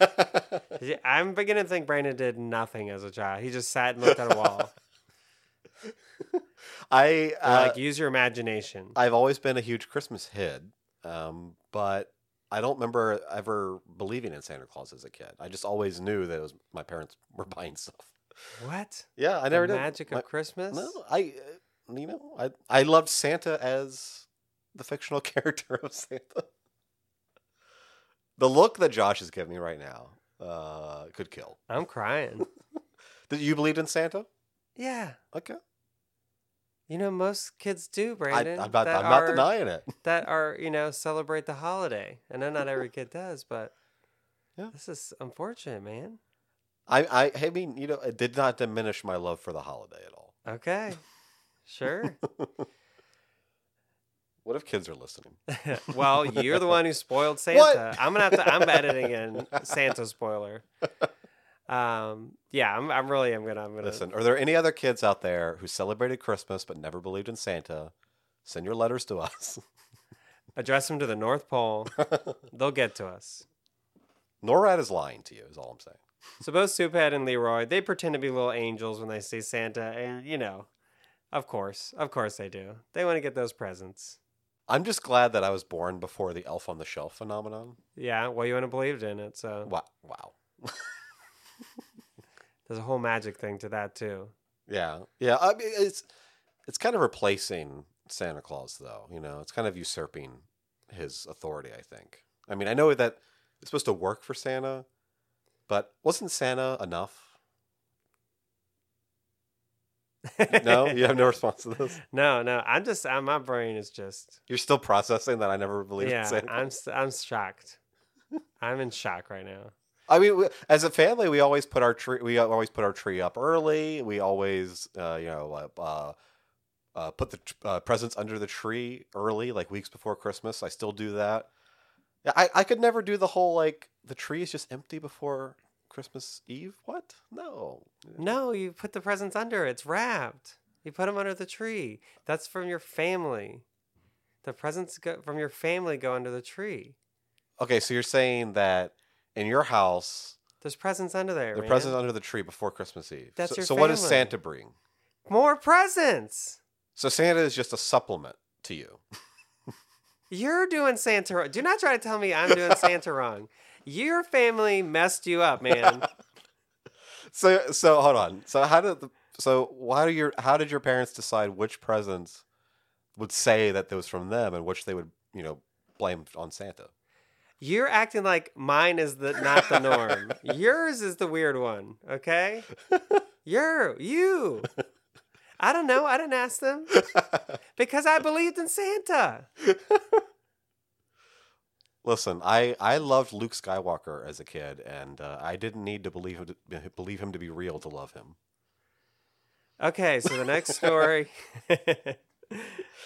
I'm 1.05 1.35
beginning 1.35 1.65
to 1.65 1.69
think 1.69 1.87
Brandon 1.87 2.17
did 2.17 2.39
nothing 2.39 2.91
as 2.91 3.03
a 3.03 3.11
child. 3.11 3.43
He 3.43 3.51
just 3.51 3.71
sat 3.71 3.97
and 3.97 4.05
looked 4.05 4.21
at 4.21 4.33
a 4.33 4.37
wall. 4.37 4.73
I 6.91 7.33
uh, 7.43 7.67
like, 7.69 7.77
use 7.77 7.99
your 7.99 8.09
imagination. 8.09 8.89
I've 8.95 9.13
always 9.13 9.39
been 9.39 9.57
a 9.57 9.61
huge 9.61 9.89
Christmas 9.89 10.29
head, 10.29 10.71
um, 11.05 11.57
but 11.73 12.13
I 12.51 12.61
don't 12.61 12.77
remember 12.77 13.21
ever 13.33 13.81
believing 13.97 14.33
in 14.33 14.43
Santa 14.43 14.67
Claus 14.67 14.93
as 14.93 15.05
a 15.05 15.11
kid. 15.11 15.33
I 15.41 15.49
just 15.49 15.65
always 15.65 16.01
knew 16.01 16.27
that 16.27 16.37
it 16.39 16.43
was 16.43 16.55
my 16.73 16.83
parents 16.83 17.17
were 17.35 17.45
buying 17.57 17.77
stuff. 17.77 18.13
What? 18.64 19.07
Yeah, 19.16 19.38
I 19.40 19.45
the 19.45 19.50
never 19.50 19.66
did. 19.66 19.75
magic 19.76 20.11
My- 20.11 20.19
of 20.19 20.25
Christmas? 20.25 20.75
No, 20.76 21.05
I, 21.11 21.35
uh, 21.90 21.95
you 21.95 22.07
know, 22.07 22.35
I 22.38 22.50
I 22.69 22.83
loved 22.83 23.09
Santa 23.09 23.59
as 23.62 24.26
the 24.75 24.85
fictional 24.85 25.21
character 25.33 25.75
of 25.83 25.93
Santa. 25.93 26.45
The 28.38 28.49
look 28.49 28.78
that 28.78 28.90
Josh 28.93 29.23
is 29.23 29.31
giving 29.31 29.52
me 29.52 29.59
right 29.59 29.78
now 29.78 30.11
uh, 30.40 31.07
could 31.14 31.31
kill. 31.31 31.59
I'm 31.69 31.87
crying. 31.87 32.47
Did 33.31 33.40
you 33.40 33.55
believe 33.55 33.78
in 33.78 33.87
Santa? 33.87 34.26
yeah. 34.76 35.12
Okay, 35.35 35.57
You 36.88 36.99
know, 36.99 37.11
most 37.11 37.59
kids 37.59 37.88
do, 37.88 38.12
I, 38.12 38.14
Brandon. 38.14 38.61
I'm 38.61 38.71
not. 38.71 38.87
I'm 38.88 39.02
not 39.05 39.23
are- 39.23 39.26
denying 39.28 39.69
it. 39.69 39.85
That 40.05 40.28
are, 40.28 40.57
you 40.61 40.71
know, 40.71 40.90
celebrate 40.90 41.47
the 41.47 41.55
holiday. 41.55 42.21
I 42.33 42.37
know 42.37 42.50
not 42.50 42.69
every 42.69 42.88
kid 42.90 43.11
does, 43.11 43.43
but 43.45 43.73
Yeah. 44.57 44.69
this 44.73 44.88
is 44.88 45.12
unfortunate, 45.21 45.83
man. 45.83 46.19
I, 46.88 47.05
I, 47.05 47.33
I 47.47 47.50
mean, 47.50 47.76
you 47.76 47.87
know, 47.87 47.95
it 48.00 48.16
did 48.16 48.37
not 48.37 48.59
diminish 48.59 49.02
my 49.05 49.16
love 49.16 49.40
for 49.40 49.52
the 49.52 49.62
holiday 49.62 50.02
at 50.07 50.12
all. 50.12 50.35
Okay. 50.47 50.93
Sure. 51.64 52.16
What 54.47 54.55
if 54.55 54.64
kids 54.64 54.88
are 54.88 54.95
listening? 54.95 55.35
well, 55.97 56.25
you're 56.25 56.61
the 56.61 56.69
one 56.69 56.85
who 56.85 56.93
spoiled 56.93 57.40
Santa. 57.40 57.97
I'm 57.99 58.12
gonna 58.12 58.23
have 58.23 58.33
to. 58.35 58.55
I'm 58.55 58.69
editing 58.69 59.11
in 59.11 59.45
Santa 59.64 60.07
spoiler. 60.07 60.62
Um. 61.69 62.35
Yeah. 62.52 62.78
I'm. 62.78 62.88
I'm 62.93 63.11
really. 63.11 63.33
I'm 63.33 63.45
gonna. 63.45 63.64
I'm 63.64 63.75
gonna. 63.75 63.88
Listen, 63.88 64.12
are 64.14 64.23
there 64.23 64.38
any 64.38 64.55
other 64.55 64.71
kids 64.71 65.02
out 65.02 65.21
there 65.21 65.57
who 65.59 65.66
celebrated 65.66 66.19
Christmas 66.19 66.64
but 66.64 66.76
never 66.76 67.00
believed 67.00 67.28
in 67.28 67.35
Santa? 67.35 67.90
Send 68.45 68.64
your 68.64 68.76
letters 68.76 69.05
to 69.07 69.19
us. 69.19 69.59
Address 70.57 70.87
them 70.87 71.00
to 71.00 71.07
the 71.07 71.16
North 71.16 71.49
Pole. 71.49 71.88
They'll 72.52 72.71
get 72.71 72.95
to 72.95 73.07
us. 73.07 73.49
NORAD 74.45 74.78
is 74.78 74.93
lying 74.93 75.23
to 75.25 75.35
you, 75.35 75.43
is 75.50 75.59
all 75.59 75.73
I'm 75.73 75.81
saying. 75.81 75.97
So 76.40 76.52
both 76.52 76.71
Souphead 76.71 77.12
and 77.14 77.25
Leroy, 77.25 77.66
they 77.66 77.80
pretend 77.80 78.12
to 78.14 78.18
be 78.18 78.30
little 78.30 78.52
angels 78.52 79.00
when 79.00 79.09
they 79.09 79.21
see 79.21 79.40
Santa, 79.40 79.83
and 79.83 80.26
you 80.26 80.38
know, 80.38 80.66
of 81.33 81.47
course, 81.47 81.95
of 81.97 82.11
course 82.11 82.37
they 82.37 82.49
do. 82.49 82.76
They 82.92 83.04
want 83.04 83.16
to 83.16 83.21
get 83.21 83.35
those 83.35 83.52
presents. 83.52 84.18
I'm 84.68 84.85
just 84.85 85.02
glad 85.02 85.33
that 85.33 85.45
I 85.45 85.50
was 85.50 85.64
born 85.64 86.00
before 86.00 86.33
the 86.33 86.45
elf 86.45 86.68
on 86.68 86.78
the 86.78 86.85
shelf 86.85 87.14
phenomenon. 87.16 87.76
Yeah. 87.95 88.28
Well, 88.28 88.47
you 88.47 88.54
wouldn't 88.54 88.64
have 88.64 88.71
believed 88.78 89.02
in 89.02 89.21
it, 89.21 89.37
so 89.37 89.66
Wow. 89.71 89.85
Wow. 90.02 90.33
there's 92.66 92.78
a 92.78 92.83
whole 92.83 92.99
magic 92.99 93.37
thing 93.37 93.59
to 93.59 93.68
that 93.68 93.95
too. 93.95 94.28
Yeah. 94.68 95.00
Yeah. 95.21 95.37
I 95.40 95.54
mean, 95.54 95.71
it's 95.78 96.02
it's 96.66 96.78
kind 96.78 96.97
of 96.97 97.00
replacing 97.00 97.85
Santa 98.09 98.40
Claus, 98.40 98.78
though. 98.80 99.06
You 99.12 99.21
know, 99.21 99.38
it's 99.40 99.52
kind 99.52 99.68
of 99.68 99.76
usurping 99.76 100.38
his 100.92 101.26
authority. 101.30 101.71
I 101.76 101.83
think. 101.83 102.25
I 102.49 102.56
mean, 102.56 102.66
I 102.68 102.75
know 102.75 102.92
that 102.92 103.18
it's 103.61 103.71
supposed 103.71 103.87
to 103.87 103.92
work 103.92 104.23
for 104.25 104.35
Santa, 104.35 104.85
but 105.69 105.93
wasn't 106.03 106.31
Santa 106.31 106.77
enough? 106.81 107.23
No, 110.65 110.87
you 110.95 111.05
have 111.05 111.17
no 111.17 111.27
response 111.27 111.63
to 111.63 111.71
this. 111.71 112.01
No, 112.13 112.43
no. 112.43 112.63
I'm 112.67 112.85
just. 112.85 113.07
i 113.07 113.19
my 113.21 113.39
brain 113.39 113.77
is 113.77 113.91
just. 113.91 114.41
You're 114.49 114.59
still 114.59 114.79
processing 114.79 115.39
that 115.39 115.51
I 115.51 115.57
never 115.57 115.85
believed 115.85 116.11
Yeah. 116.11 116.25
Santa. 116.25 116.51
I'm. 116.51 116.71
I'm 116.93 117.11
shocked. 117.11 117.79
I'm 118.61 118.81
in 118.81 118.91
shock 118.91 119.31
right 119.31 119.45
now. 119.45 119.71
I 120.09 120.19
mean, 120.19 120.37
we- 120.37 120.49
as 120.69 120.85
a 120.85 120.91
family, 120.91 121.29
we 121.29 121.41
always 121.41 121.67
put 121.67 121.83
our 121.83 121.95
tree. 121.95 122.19
We 122.23 122.39
always 122.39 122.71
put 122.71 122.85
our 122.85 122.93
tree 122.93 123.21
up 123.21 123.37
early. 123.39 124.03
We 124.03 124.21
always, 124.21 124.89
uh, 124.99 125.19
you 125.21 125.27
know, 125.27 125.53
uh, 125.79 125.81
uh, 125.81 126.13
uh, 126.95 127.11
put 127.13 127.31
the 127.31 127.41
uh, 127.65 127.81
presents 127.81 128.17
under 128.17 128.39
the 128.39 128.47
tree 128.47 129.05
early, 129.15 129.53
like 129.53 129.71
weeks 129.71 129.89
before 129.89 130.17
Christmas. 130.17 130.63
I 130.63 130.69
still 130.69 130.93
do 130.93 131.13
that. 131.13 131.49
Yeah, 132.26 132.33
I, 132.37 132.49
I 132.56 132.64
could 132.64 132.80
never 132.80 133.02
do 133.02 133.16
the 133.16 133.28
whole 133.28 133.54
like 133.54 133.88
the 134.04 134.14
tree 134.14 134.42
is 134.42 134.50
just 134.50 134.73
empty 134.73 134.99
before 134.99 135.56
Christmas 135.88 136.42
Eve. 136.49 136.75
What? 136.85 137.14
No. 137.30 137.85
No, 138.18 138.50
you 138.52 138.73
put 138.73 138.92
the 138.92 139.00
presents 139.00 139.37
under. 139.37 139.64
It's 139.64 139.87
wrapped. 139.87 140.59
You 140.85 140.92
put 140.92 141.06
them 141.06 141.16
under 141.16 141.35
the 141.35 141.47
tree. 141.47 142.00
That's 142.26 142.47
from 142.47 142.68
your 142.68 142.80
family. 142.80 143.62
The 144.42 144.52
presents 144.52 144.99
go, 144.99 145.21
from 145.21 145.38
your 145.38 145.49
family 145.49 145.97
go 145.97 146.14
under 146.14 146.30
the 146.30 146.42
tree. 146.42 146.97
Okay, 147.61 147.80
so 147.80 147.95
you're 147.95 148.02
saying 148.02 148.52
that 148.52 148.92
in 149.35 149.47
your 149.47 149.64
house, 149.64 150.37
There's 150.62 150.76
presents 150.76 151.14
under 151.14 151.33
there. 151.33 151.54
the 151.54 151.62
man. 151.62 151.68
presents 151.68 151.97
under 151.97 152.12
the 152.12 152.21
tree 152.21 152.42
before 152.42 152.71
Christmas 152.71 153.11
Eve. 153.12 153.33
That's 153.37 153.50
so, 153.50 153.56
your 153.56 153.66
so 153.66 153.75
what 153.76 153.88
does. 153.88 154.06
Santa 154.06 154.37
bring? 154.37 154.73
More 155.30 155.56
presents. 155.56 156.61
So 156.95 157.09
Santa 157.09 157.40
is 157.40 157.54
just 157.54 157.73
a 157.73 157.76
supplement 157.76 158.37
to 158.64 158.75
you. 158.75 158.99
You're 160.30 160.66
doing 160.66 160.97
Santa. 160.97 161.35
wrong. 161.37 161.50
Do 161.50 161.62
not 161.62 161.78
try 161.78 161.97
to 161.97 162.02
tell 162.02 162.18
me 162.18 162.35
I'm 162.35 162.50
doing 162.50 162.75
Santa 162.76 163.12
wrong. 163.12 163.49
Your 163.85 164.25
family 164.25 164.83
messed 164.83 165.26
you 165.26 165.42
up, 165.42 165.62
man. 165.62 166.02
So 167.33 167.71
so 167.71 168.00
hold 168.00 168.16
on. 168.16 168.42
So 168.47 168.62
how 168.62 168.80
did 168.80 169.00
the 169.00 169.11
so 169.38 169.66
why 169.76 170.06
do 170.06 170.12
your 170.12 170.33
how 170.38 170.56
did 170.56 170.71
your 170.71 170.80
parents 170.80 171.12
decide 171.12 171.50
which 171.50 171.83
presents 171.83 172.45
would 173.16 173.30
say 173.30 173.71
that 173.73 173.88
it 173.90 173.95
was 173.95 174.06
from 174.09 174.30
them 174.30 174.54
and 174.54 174.64
which 174.64 174.87
they 174.87 174.95
would 174.95 175.11
you 175.35 175.42
know 175.42 175.59
blame 175.99 176.25
on 176.35 176.50
Santa? 176.50 176.88
You're 177.59 177.88
acting 177.88 178.23
like 178.23 178.52
mine 178.56 178.99
is 178.99 179.16
the 179.16 179.33
not 179.33 179.68
the 179.68 179.80
norm. 179.80 180.33
Yours 180.42 181.02
is 181.02 181.16
the 181.16 181.26
weird 181.26 181.59
one. 181.59 181.97
Okay. 182.09 182.62
You're 183.45 184.00
you. 184.00 184.62
I 185.59 185.73
don't 185.73 185.87
know. 185.87 186.05
I 186.05 186.19
didn't 186.19 186.35
ask 186.35 186.61
them 186.61 186.87
because 187.77 188.07
I 188.07 188.19
believed 188.19 188.59
in 188.59 188.69
Santa. 188.69 189.47
Listen, 192.05 192.41
I 192.45 192.77
I 192.79 192.99
loved 192.99 193.33
Luke 193.33 193.53
Skywalker 193.53 194.25
as 194.27 194.39
a 194.39 194.45
kid, 194.45 194.81
and 194.81 195.21
uh, 195.21 195.39
I 195.41 195.57
didn't 195.57 195.83
need 195.83 196.05
to 196.05 196.11
believe 196.11 196.39
him 196.39 196.47
to, 196.47 196.57
believe 196.95 197.21
him 197.21 197.33
to 197.33 197.39
be 197.39 197.51
real 197.51 197.81
to 197.81 197.89
love 197.89 198.13
him. 198.13 198.37
Okay, 199.83 200.21
so 200.21 200.37
the 200.37 200.45
next 200.45 200.75
story 200.77 201.29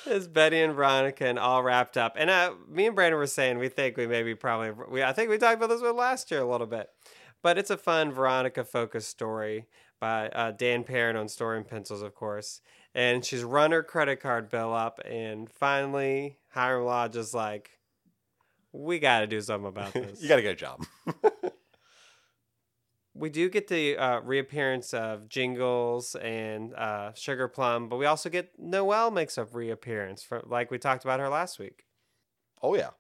is 0.06 0.28
Betty 0.28 0.60
and 0.60 0.74
Veronica 0.74 1.26
and 1.26 1.38
all 1.38 1.62
wrapped 1.62 1.96
up. 1.96 2.14
And 2.16 2.28
uh, 2.28 2.52
me 2.68 2.86
and 2.86 2.94
Brandon 2.94 3.18
were 3.18 3.26
saying 3.26 3.58
we 3.58 3.68
think 3.68 3.96
we 3.96 4.06
maybe 4.06 4.34
probably 4.34 4.72
we 4.90 5.02
I 5.02 5.12
think 5.12 5.30
we 5.30 5.38
talked 5.38 5.56
about 5.56 5.70
this 5.70 5.82
one 5.82 5.96
last 5.96 6.30
year 6.30 6.40
a 6.40 6.50
little 6.50 6.66
bit, 6.66 6.90
but 7.42 7.56
it's 7.56 7.70
a 7.70 7.78
fun 7.78 8.12
Veronica 8.12 8.64
focused 8.64 9.08
story 9.08 9.66
by 10.00 10.28
uh, 10.30 10.52
Dan 10.52 10.84
Parent 10.84 11.18
on 11.18 11.28
Story 11.28 11.58
and 11.58 11.68
Pencils, 11.68 12.02
of 12.02 12.14
course. 12.14 12.60
And 12.94 13.24
she's 13.24 13.44
run 13.44 13.70
her 13.72 13.82
credit 13.82 14.20
card 14.20 14.48
bill 14.48 14.72
up, 14.74 15.00
and 15.04 15.48
finally 15.48 16.38
Hiram 16.48 16.84
Lodge 16.84 17.16
is 17.16 17.32
like, 17.32 17.78
"We 18.72 18.98
got 18.98 19.20
to 19.20 19.26
do 19.28 19.40
something 19.40 19.68
about 19.68 19.92
this." 19.94 20.20
you 20.20 20.28
got 20.28 20.36
to 20.36 20.42
get 20.42 20.52
a 20.52 20.56
job. 20.56 20.84
we 23.14 23.30
do 23.30 23.48
get 23.48 23.68
the 23.68 23.96
uh, 23.96 24.20
reappearance 24.20 24.92
of 24.92 25.28
Jingles 25.28 26.16
and 26.16 26.74
uh, 26.74 27.12
Sugar 27.14 27.46
Plum, 27.46 27.88
but 27.88 27.96
we 27.96 28.06
also 28.06 28.28
get 28.28 28.58
Noelle 28.58 29.10
makes 29.10 29.38
a 29.38 29.44
reappearance, 29.44 30.22
for, 30.22 30.42
like 30.46 30.70
we 30.70 30.78
talked 30.78 31.04
about 31.04 31.20
her 31.20 31.28
last 31.28 31.58
week. 31.58 31.84
oh 32.62 32.74
yeah. 32.74 32.90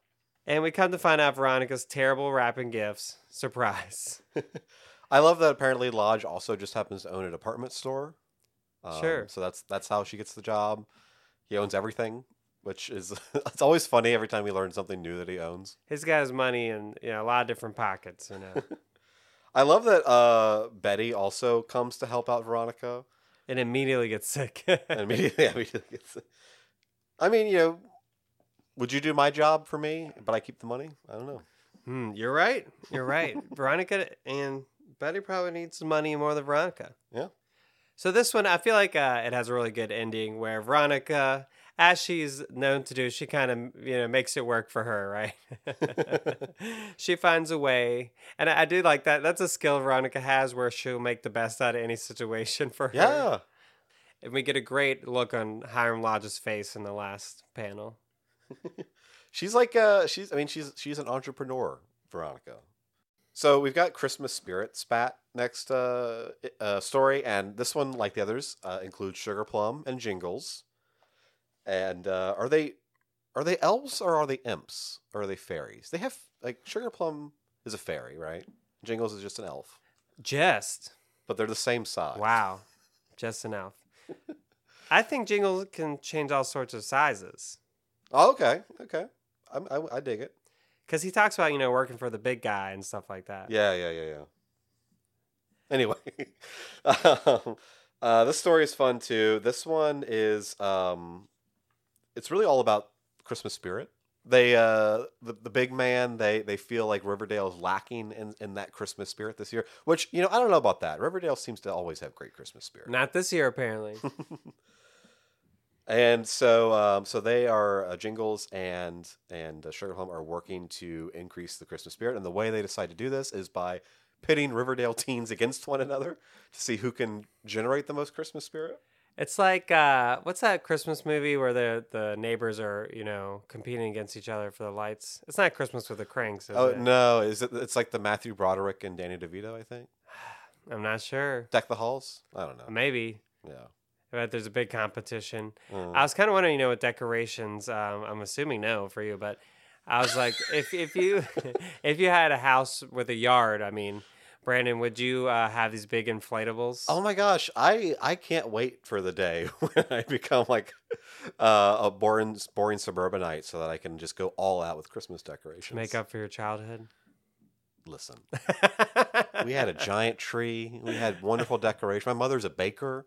And 0.46 0.62
we 0.62 0.70
come 0.70 0.90
to 0.90 0.98
find 0.98 1.20
out 1.20 1.36
Veronica's 1.36 1.84
terrible 1.84 2.32
wrapping 2.32 2.70
gifts. 2.70 3.18
Surprise. 3.28 4.22
I 5.10 5.18
love 5.18 5.38
that 5.40 5.50
apparently 5.50 5.90
Lodge 5.90 6.24
also 6.24 6.54
just 6.56 6.74
happens 6.74 7.02
to 7.02 7.10
own 7.10 7.24
a 7.24 7.30
department 7.30 7.72
store. 7.72 8.14
Um, 8.84 9.00
Sure. 9.00 9.26
So 9.28 9.40
that's 9.40 9.62
that's 9.62 9.88
how 9.88 10.04
she 10.04 10.16
gets 10.16 10.34
the 10.34 10.42
job. 10.42 10.86
He 11.48 11.58
owns 11.58 11.74
everything, 11.74 12.24
which 12.62 12.88
is 12.90 13.12
it's 13.34 13.62
always 13.62 13.86
funny 13.86 14.12
every 14.14 14.28
time 14.28 14.44
we 14.44 14.52
learn 14.52 14.72
something 14.72 15.02
new 15.02 15.18
that 15.18 15.28
he 15.28 15.38
owns. 15.38 15.76
He's 15.88 16.04
got 16.04 16.20
his 16.20 16.32
money 16.32 16.68
in 16.68 16.94
you 17.02 17.10
know, 17.10 17.22
a 17.22 17.26
lot 17.26 17.42
of 17.42 17.48
different 17.48 17.76
pockets. 17.76 18.30
You 18.30 18.38
know, 18.38 18.62
I 19.54 19.62
love 19.62 19.84
that 19.84 20.06
uh, 20.08 20.68
Betty 20.72 21.12
also 21.12 21.62
comes 21.62 21.96
to 21.98 22.06
help 22.06 22.30
out 22.30 22.44
Veronica, 22.44 23.04
and 23.48 23.58
immediately 23.58 24.08
gets 24.08 24.28
sick. 24.28 24.64
and 24.66 24.80
immediately, 25.00 25.46
immediately 25.46 25.82
gets. 25.90 26.16
I 27.18 27.28
mean, 27.28 27.48
you 27.48 27.58
know, 27.58 27.78
would 28.76 28.92
you 28.92 29.00
do 29.00 29.12
my 29.12 29.30
job 29.30 29.66
for 29.66 29.76
me, 29.76 30.10
but 30.24 30.34
I 30.34 30.40
keep 30.40 30.60
the 30.60 30.66
money? 30.66 30.88
I 31.08 31.14
don't 31.14 31.26
know. 31.26 31.42
Hmm, 31.84 32.12
you're 32.14 32.32
right. 32.32 32.66
You're 32.92 33.04
right. 33.04 33.36
Veronica 33.54 34.08
and 34.24 34.62
Betty 34.98 35.20
probably 35.20 35.52
needs 35.52 35.78
some 35.78 35.88
money 35.88 36.16
more 36.16 36.34
than 36.34 36.44
Veronica. 36.44 36.94
Yeah. 37.12 37.28
So 37.96 38.10
this 38.10 38.32
one, 38.32 38.46
I 38.46 38.56
feel 38.56 38.74
like 38.74 38.96
uh, 38.96 39.22
it 39.26 39.34
has 39.34 39.48
a 39.48 39.54
really 39.54 39.70
good 39.70 39.92
ending 39.92 40.38
where 40.38 40.62
Veronica, 40.62 41.46
as 41.78 42.00
she's 42.00 42.42
known 42.48 42.82
to 42.84 42.94
do, 42.94 43.10
she 43.10 43.26
kind 43.26 43.50
of 43.50 43.86
you 43.86 43.98
know 43.98 44.08
makes 44.08 44.38
it 44.38 44.46
work 44.46 44.70
for 44.70 44.84
her, 44.84 45.10
right? 45.10 45.34
she 46.96 47.14
finds 47.14 47.50
a 47.50 47.58
way, 47.58 48.12
and 48.38 48.48
I, 48.48 48.62
I 48.62 48.64
do 48.64 48.80
like 48.80 49.04
that. 49.04 49.22
That's 49.22 49.42
a 49.42 49.48
skill 49.48 49.80
Veronica 49.80 50.20
has 50.20 50.54
where 50.54 50.70
she'll 50.70 50.98
make 50.98 51.22
the 51.22 51.28
best 51.28 51.60
out 51.60 51.76
of 51.76 51.82
any 51.82 51.96
situation 51.96 52.70
for 52.70 52.88
her. 52.88 52.94
Yeah, 52.94 53.38
And 54.22 54.32
we 54.32 54.40
get 54.40 54.56
a 54.56 54.62
great 54.62 55.06
look 55.06 55.34
on 55.34 55.62
Hiram 55.68 56.00
Lodge's 56.00 56.38
face 56.38 56.74
in 56.74 56.84
the 56.84 56.94
last 56.94 57.44
panel. 57.54 57.98
she's 59.30 59.54
like 59.54 59.76
uh, 59.76 60.06
she's. 60.06 60.32
I 60.32 60.36
mean, 60.36 60.46
she's 60.46 60.72
she's 60.74 60.98
an 60.98 61.06
entrepreneur, 61.06 61.80
Veronica. 62.10 62.56
So 63.40 63.58
we've 63.58 63.72
got 63.72 63.94
Christmas 63.94 64.34
spirit 64.34 64.76
spat 64.76 65.16
next 65.34 65.70
uh, 65.70 66.32
uh, 66.60 66.78
story, 66.80 67.24
and 67.24 67.56
this 67.56 67.74
one, 67.74 67.92
like 67.92 68.12
the 68.12 68.20
others, 68.20 68.58
uh, 68.62 68.80
includes 68.84 69.16
Sugar 69.16 69.46
Plum 69.46 69.82
and 69.86 69.98
Jingles. 69.98 70.64
And 71.64 72.06
uh, 72.06 72.34
are 72.36 72.50
they 72.50 72.74
are 73.34 73.42
they 73.42 73.56
elves 73.60 74.02
or 74.02 74.16
are 74.16 74.26
they 74.26 74.40
imps 74.44 74.98
or 75.14 75.22
are 75.22 75.26
they 75.26 75.36
fairies? 75.36 75.88
They 75.90 75.96
have 75.96 76.18
like 76.42 76.58
Sugar 76.64 76.90
Plum 76.90 77.32
is 77.64 77.72
a 77.72 77.78
fairy, 77.78 78.18
right? 78.18 78.44
Jingles 78.84 79.14
is 79.14 79.22
just 79.22 79.38
an 79.38 79.46
elf, 79.46 79.80
Just 80.20 80.92
but 81.26 81.38
they're 81.38 81.46
the 81.46 81.54
same 81.54 81.86
size. 81.86 82.18
Wow. 82.18 82.60
Just 83.16 83.46
an 83.46 83.54
elf. 83.54 83.72
I 84.90 85.00
think 85.00 85.26
Jingles 85.26 85.64
can 85.72 85.98
change 86.02 86.30
all 86.30 86.44
sorts 86.44 86.74
of 86.74 86.84
sizes. 86.84 87.56
Oh, 88.12 88.32
okay, 88.32 88.64
okay, 88.82 89.06
I'm, 89.50 89.66
I, 89.70 89.96
I 89.96 90.00
dig 90.00 90.20
it. 90.20 90.34
Because 90.90 91.02
he 91.02 91.12
talks 91.12 91.36
about, 91.38 91.52
you 91.52 91.58
know, 91.58 91.70
working 91.70 91.96
for 91.96 92.10
the 92.10 92.18
big 92.18 92.42
guy 92.42 92.72
and 92.72 92.84
stuff 92.84 93.08
like 93.08 93.26
that. 93.26 93.48
Yeah, 93.48 93.74
yeah, 93.74 93.90
yeah, 93.90 94.04
yeah. 94.06 94.24
Anyway, 95.70 95.94
um, 96.84 97.54
uh, 98.02 98.24
this 98.24 98.40
story 98.40 98.64
is 98.64 98.74
fun 98.74 98.98
too. 98.98 99.38
This 99.38 99.64
one 99.64 100.04
is, 100.04 100.58
um, 100.58 101.28
it's 102.16 102.32
really 102.32 102.44
all 102.44 102.58
about 102.58 102.88
Christmas 103.22 103.54
spirit. 103.54 103.88
they 104.24 104.56
uh 104.56 105.04
the, 105.22 105.34
the 105.40 105.48
big 105.50 105.72
man 105.72 106.16
they 106.16 106.42
they 106.42 106.56
feel 106.56 106.88
like 106.88 107.04
Riverdale 107.04 107.46
is 107.46 107.54
lacking 107.54 108.10
in 108.10 108.34
in 108.40 108.54
that 108.54 108.72
Christmas 108.72 109.08
spirit 109.08 109.36
this 109.36 109.52
year. 109.52 109.64
Which 109.84 110.08
you 110.10 110.20
know 110.22 110.28
I 110.32 110.40
don't 110.40 110.50
know 110.50 110.56
about 110.56 110.80
that. 110.80 110.98
Riverdale 110.98 111.36
seems 111.36 111.60
to 111.60 111.72
always 111.72 112.00
have 112.00 112.16
great 112.16 112.34
Christmas 112.34 112.64
spirit. 112.64 112.90
Not 112.90 113.12
this 113.12 113.32
year, 113.32 113.46
apparently. 113.46 113.94
And 115.90 116.24
so, 116.26 116.72
um, 116.72 117.04
so 117.04 117.20
they 117.20 117.48
are 117.48 117.84
uh, 117.84 117.96
Jingles 117.96 118.46
and 118.52 119.10
and 119.28 119.66
uh, 119.66 119.72
Sugar 119.72 119.92
Plum 119.94 120.08
are 120.08 120.22
working 120.22 120.68
to 120.68 121.10
increase 121.14 121.56
the 121.56 121.66
Christmas 121.66 121.94
spirit, 121.94 122.16
and 122.16 122.24
the 122.24 122.30
way 122.30 122.48
they 122.50 122.62
decide 122.62 122.90
to 122.90 122.94
do 122.94 123.10
this 123.10 123.32
is 123.32 123.48
by 123.48 123.80
pitting 124.22 124.52
Riverdale 124.52 124.94
teens 124.94 125.32
against 125.32 125.66
one 125.66 125.80
another 125.80 126.18
to 126.52 126.60
see 126.60 126.76
who 126.76 126.92
can 126.92 127.24
generate 127.44 127.88
the 127.88 127.92
most 127.92 128.14
Christmas 128.14 128.44
spirit. 128.44 128.78
It's 129.18 129.36
like 129.36 129.72
uh, 129.72 130.20
what's 130.22 130.40
that 130.42 130.62
Christmas 130.62 131.04
movie 131.04 131.36
where 131.36 131.52
the 131.52 131.84
the 131.90 132.14
neighbors 132.16 132.60
are 132.60 132.88
you 132.94 133.02
know 133.02 133.42
competing 133.48 133.90
against 133.90 134.16
each 134.16 134.28
other 134.28 134.52
for 134.52 134.62
the 134.62 134.70
lights? 134.70 135.24
It's 135.26 135.38
not 135.38 135.54
Christmas 135.54 135.88
with 135.88 135.98
the 135.98 136.04
Cranks, 136.04 136.48
is 136.48 136.56
Oh 136.56 136.66
it? 136.68 136.78
no, 136.78 137.20
is 137.20 137.42
it? 137.42 137.50
It's 137.52 137.74
like 137.74 137.90
the 137.90 137.98
Matthew 137.98 138.32
Broderick 138.36 138.84
and 138.84 138.96
Danny 138.96 139.16
DeVito, 139.18 139.58
I 139.58 139.64
think. 139.64 139.88
I'm 140.70 140.82
not 140.82 141.00
sure. 141.00 141.48
Deck 141.50 141.66
the 141.66 141.74
halls. 141.74 142.22
I 142.36 142.46
don't 142.46 142.58
know. 142.58 142.68
Maybe, 142.70 143.18
Yeah. 143.44 143.66
But 144.10 144.30
there's 144.30 144.46
a 144.46 144.50
big 144.50 144.70
competition. 144.70 145.52
Mm. 145.72 145.94
I 145.94 146.02
was 146.02 146.14
kind 146.14 146.28
of 146.28 146.34
wondering, 146.34 146.54
you 146.54 146.58
know, 146.58 146.70
with 146.70 146.80
decorations. 146.80 147.68
Um, 147.68 148.04
I'm 148.04 148.20
assuming 148.20 148.60
no 148.60 148.88
for 148.88 149.02
you, 149.02 149.16
but 149.16 149.38
I 149.86 150.00
was 150.02 150.16
like, 150.16 150.34
if 150.52 150.72
if 150.74 150.94
you 150.94 151.24
if 151.82 152.00
you 152.00 152.08
had 152.08 152.32
a 152.32 152.38
house 152.38 152.82
with 152.90 153.10
a 153.10 153.14
yard, 153.14 153.62
I 153.62 153.70
mean, 153.70 154.02
Brandon, 154.44 154.78
would 154.78 154.98
you 154.98 155.28
uh, 155.28 155.48
have 155.48 155.72
these 155.72 155.86
big 155.86 156.06
inflatables? 156.06 156.84
Oh 156.88 157.00
my 157.00 157.14
gosh, 157.14 157.50
I 157.54 157.94
I 158.00 158.14
can't 158.14 158.50
wait 158.50 158.86
for 158.86 159.00
the 159.00 159.12
day 159.12 159.46
when 159.60 159.84
I 159.90 160.02
become 160.02 160.46
like 160.48 160.72
uh, 161.38 161.78
a 161.80 161.90
boring 161.90 162.38
boring 162.54 162.78
suburbanite, 162.78 163.44
so 163.44 163.58
that 163.60 163.70
I 163.70 163.78
can 163.78 163.98
just 163.98 164.16
go 164.16 164.28
all 164.36 164.62
out 164.62 164.76
with 164.76 164.88
Christmas 164.88 165.22
decorations. 165.22 165.68
to 165.68 165.74
make 165.74 165.94
up 165.94 166.10
for 166.10 166.18
your 166.18 166.28
childhood. 166.28 166.88
Listen, 167.86 168.16
we 169.44 169.52
had 169.52 169.68
a 169.68 169.72
giant 169.72 170.18
tree. 170.18 170.80
We 170.82 170.94
had 170.94 171.22
wonderful 171.22 171.58
decoration. 171.58 172.10
My 172.10 172.18
mother's 172.18 172.44
a 172.44 172.50
baker. 172.50 173.06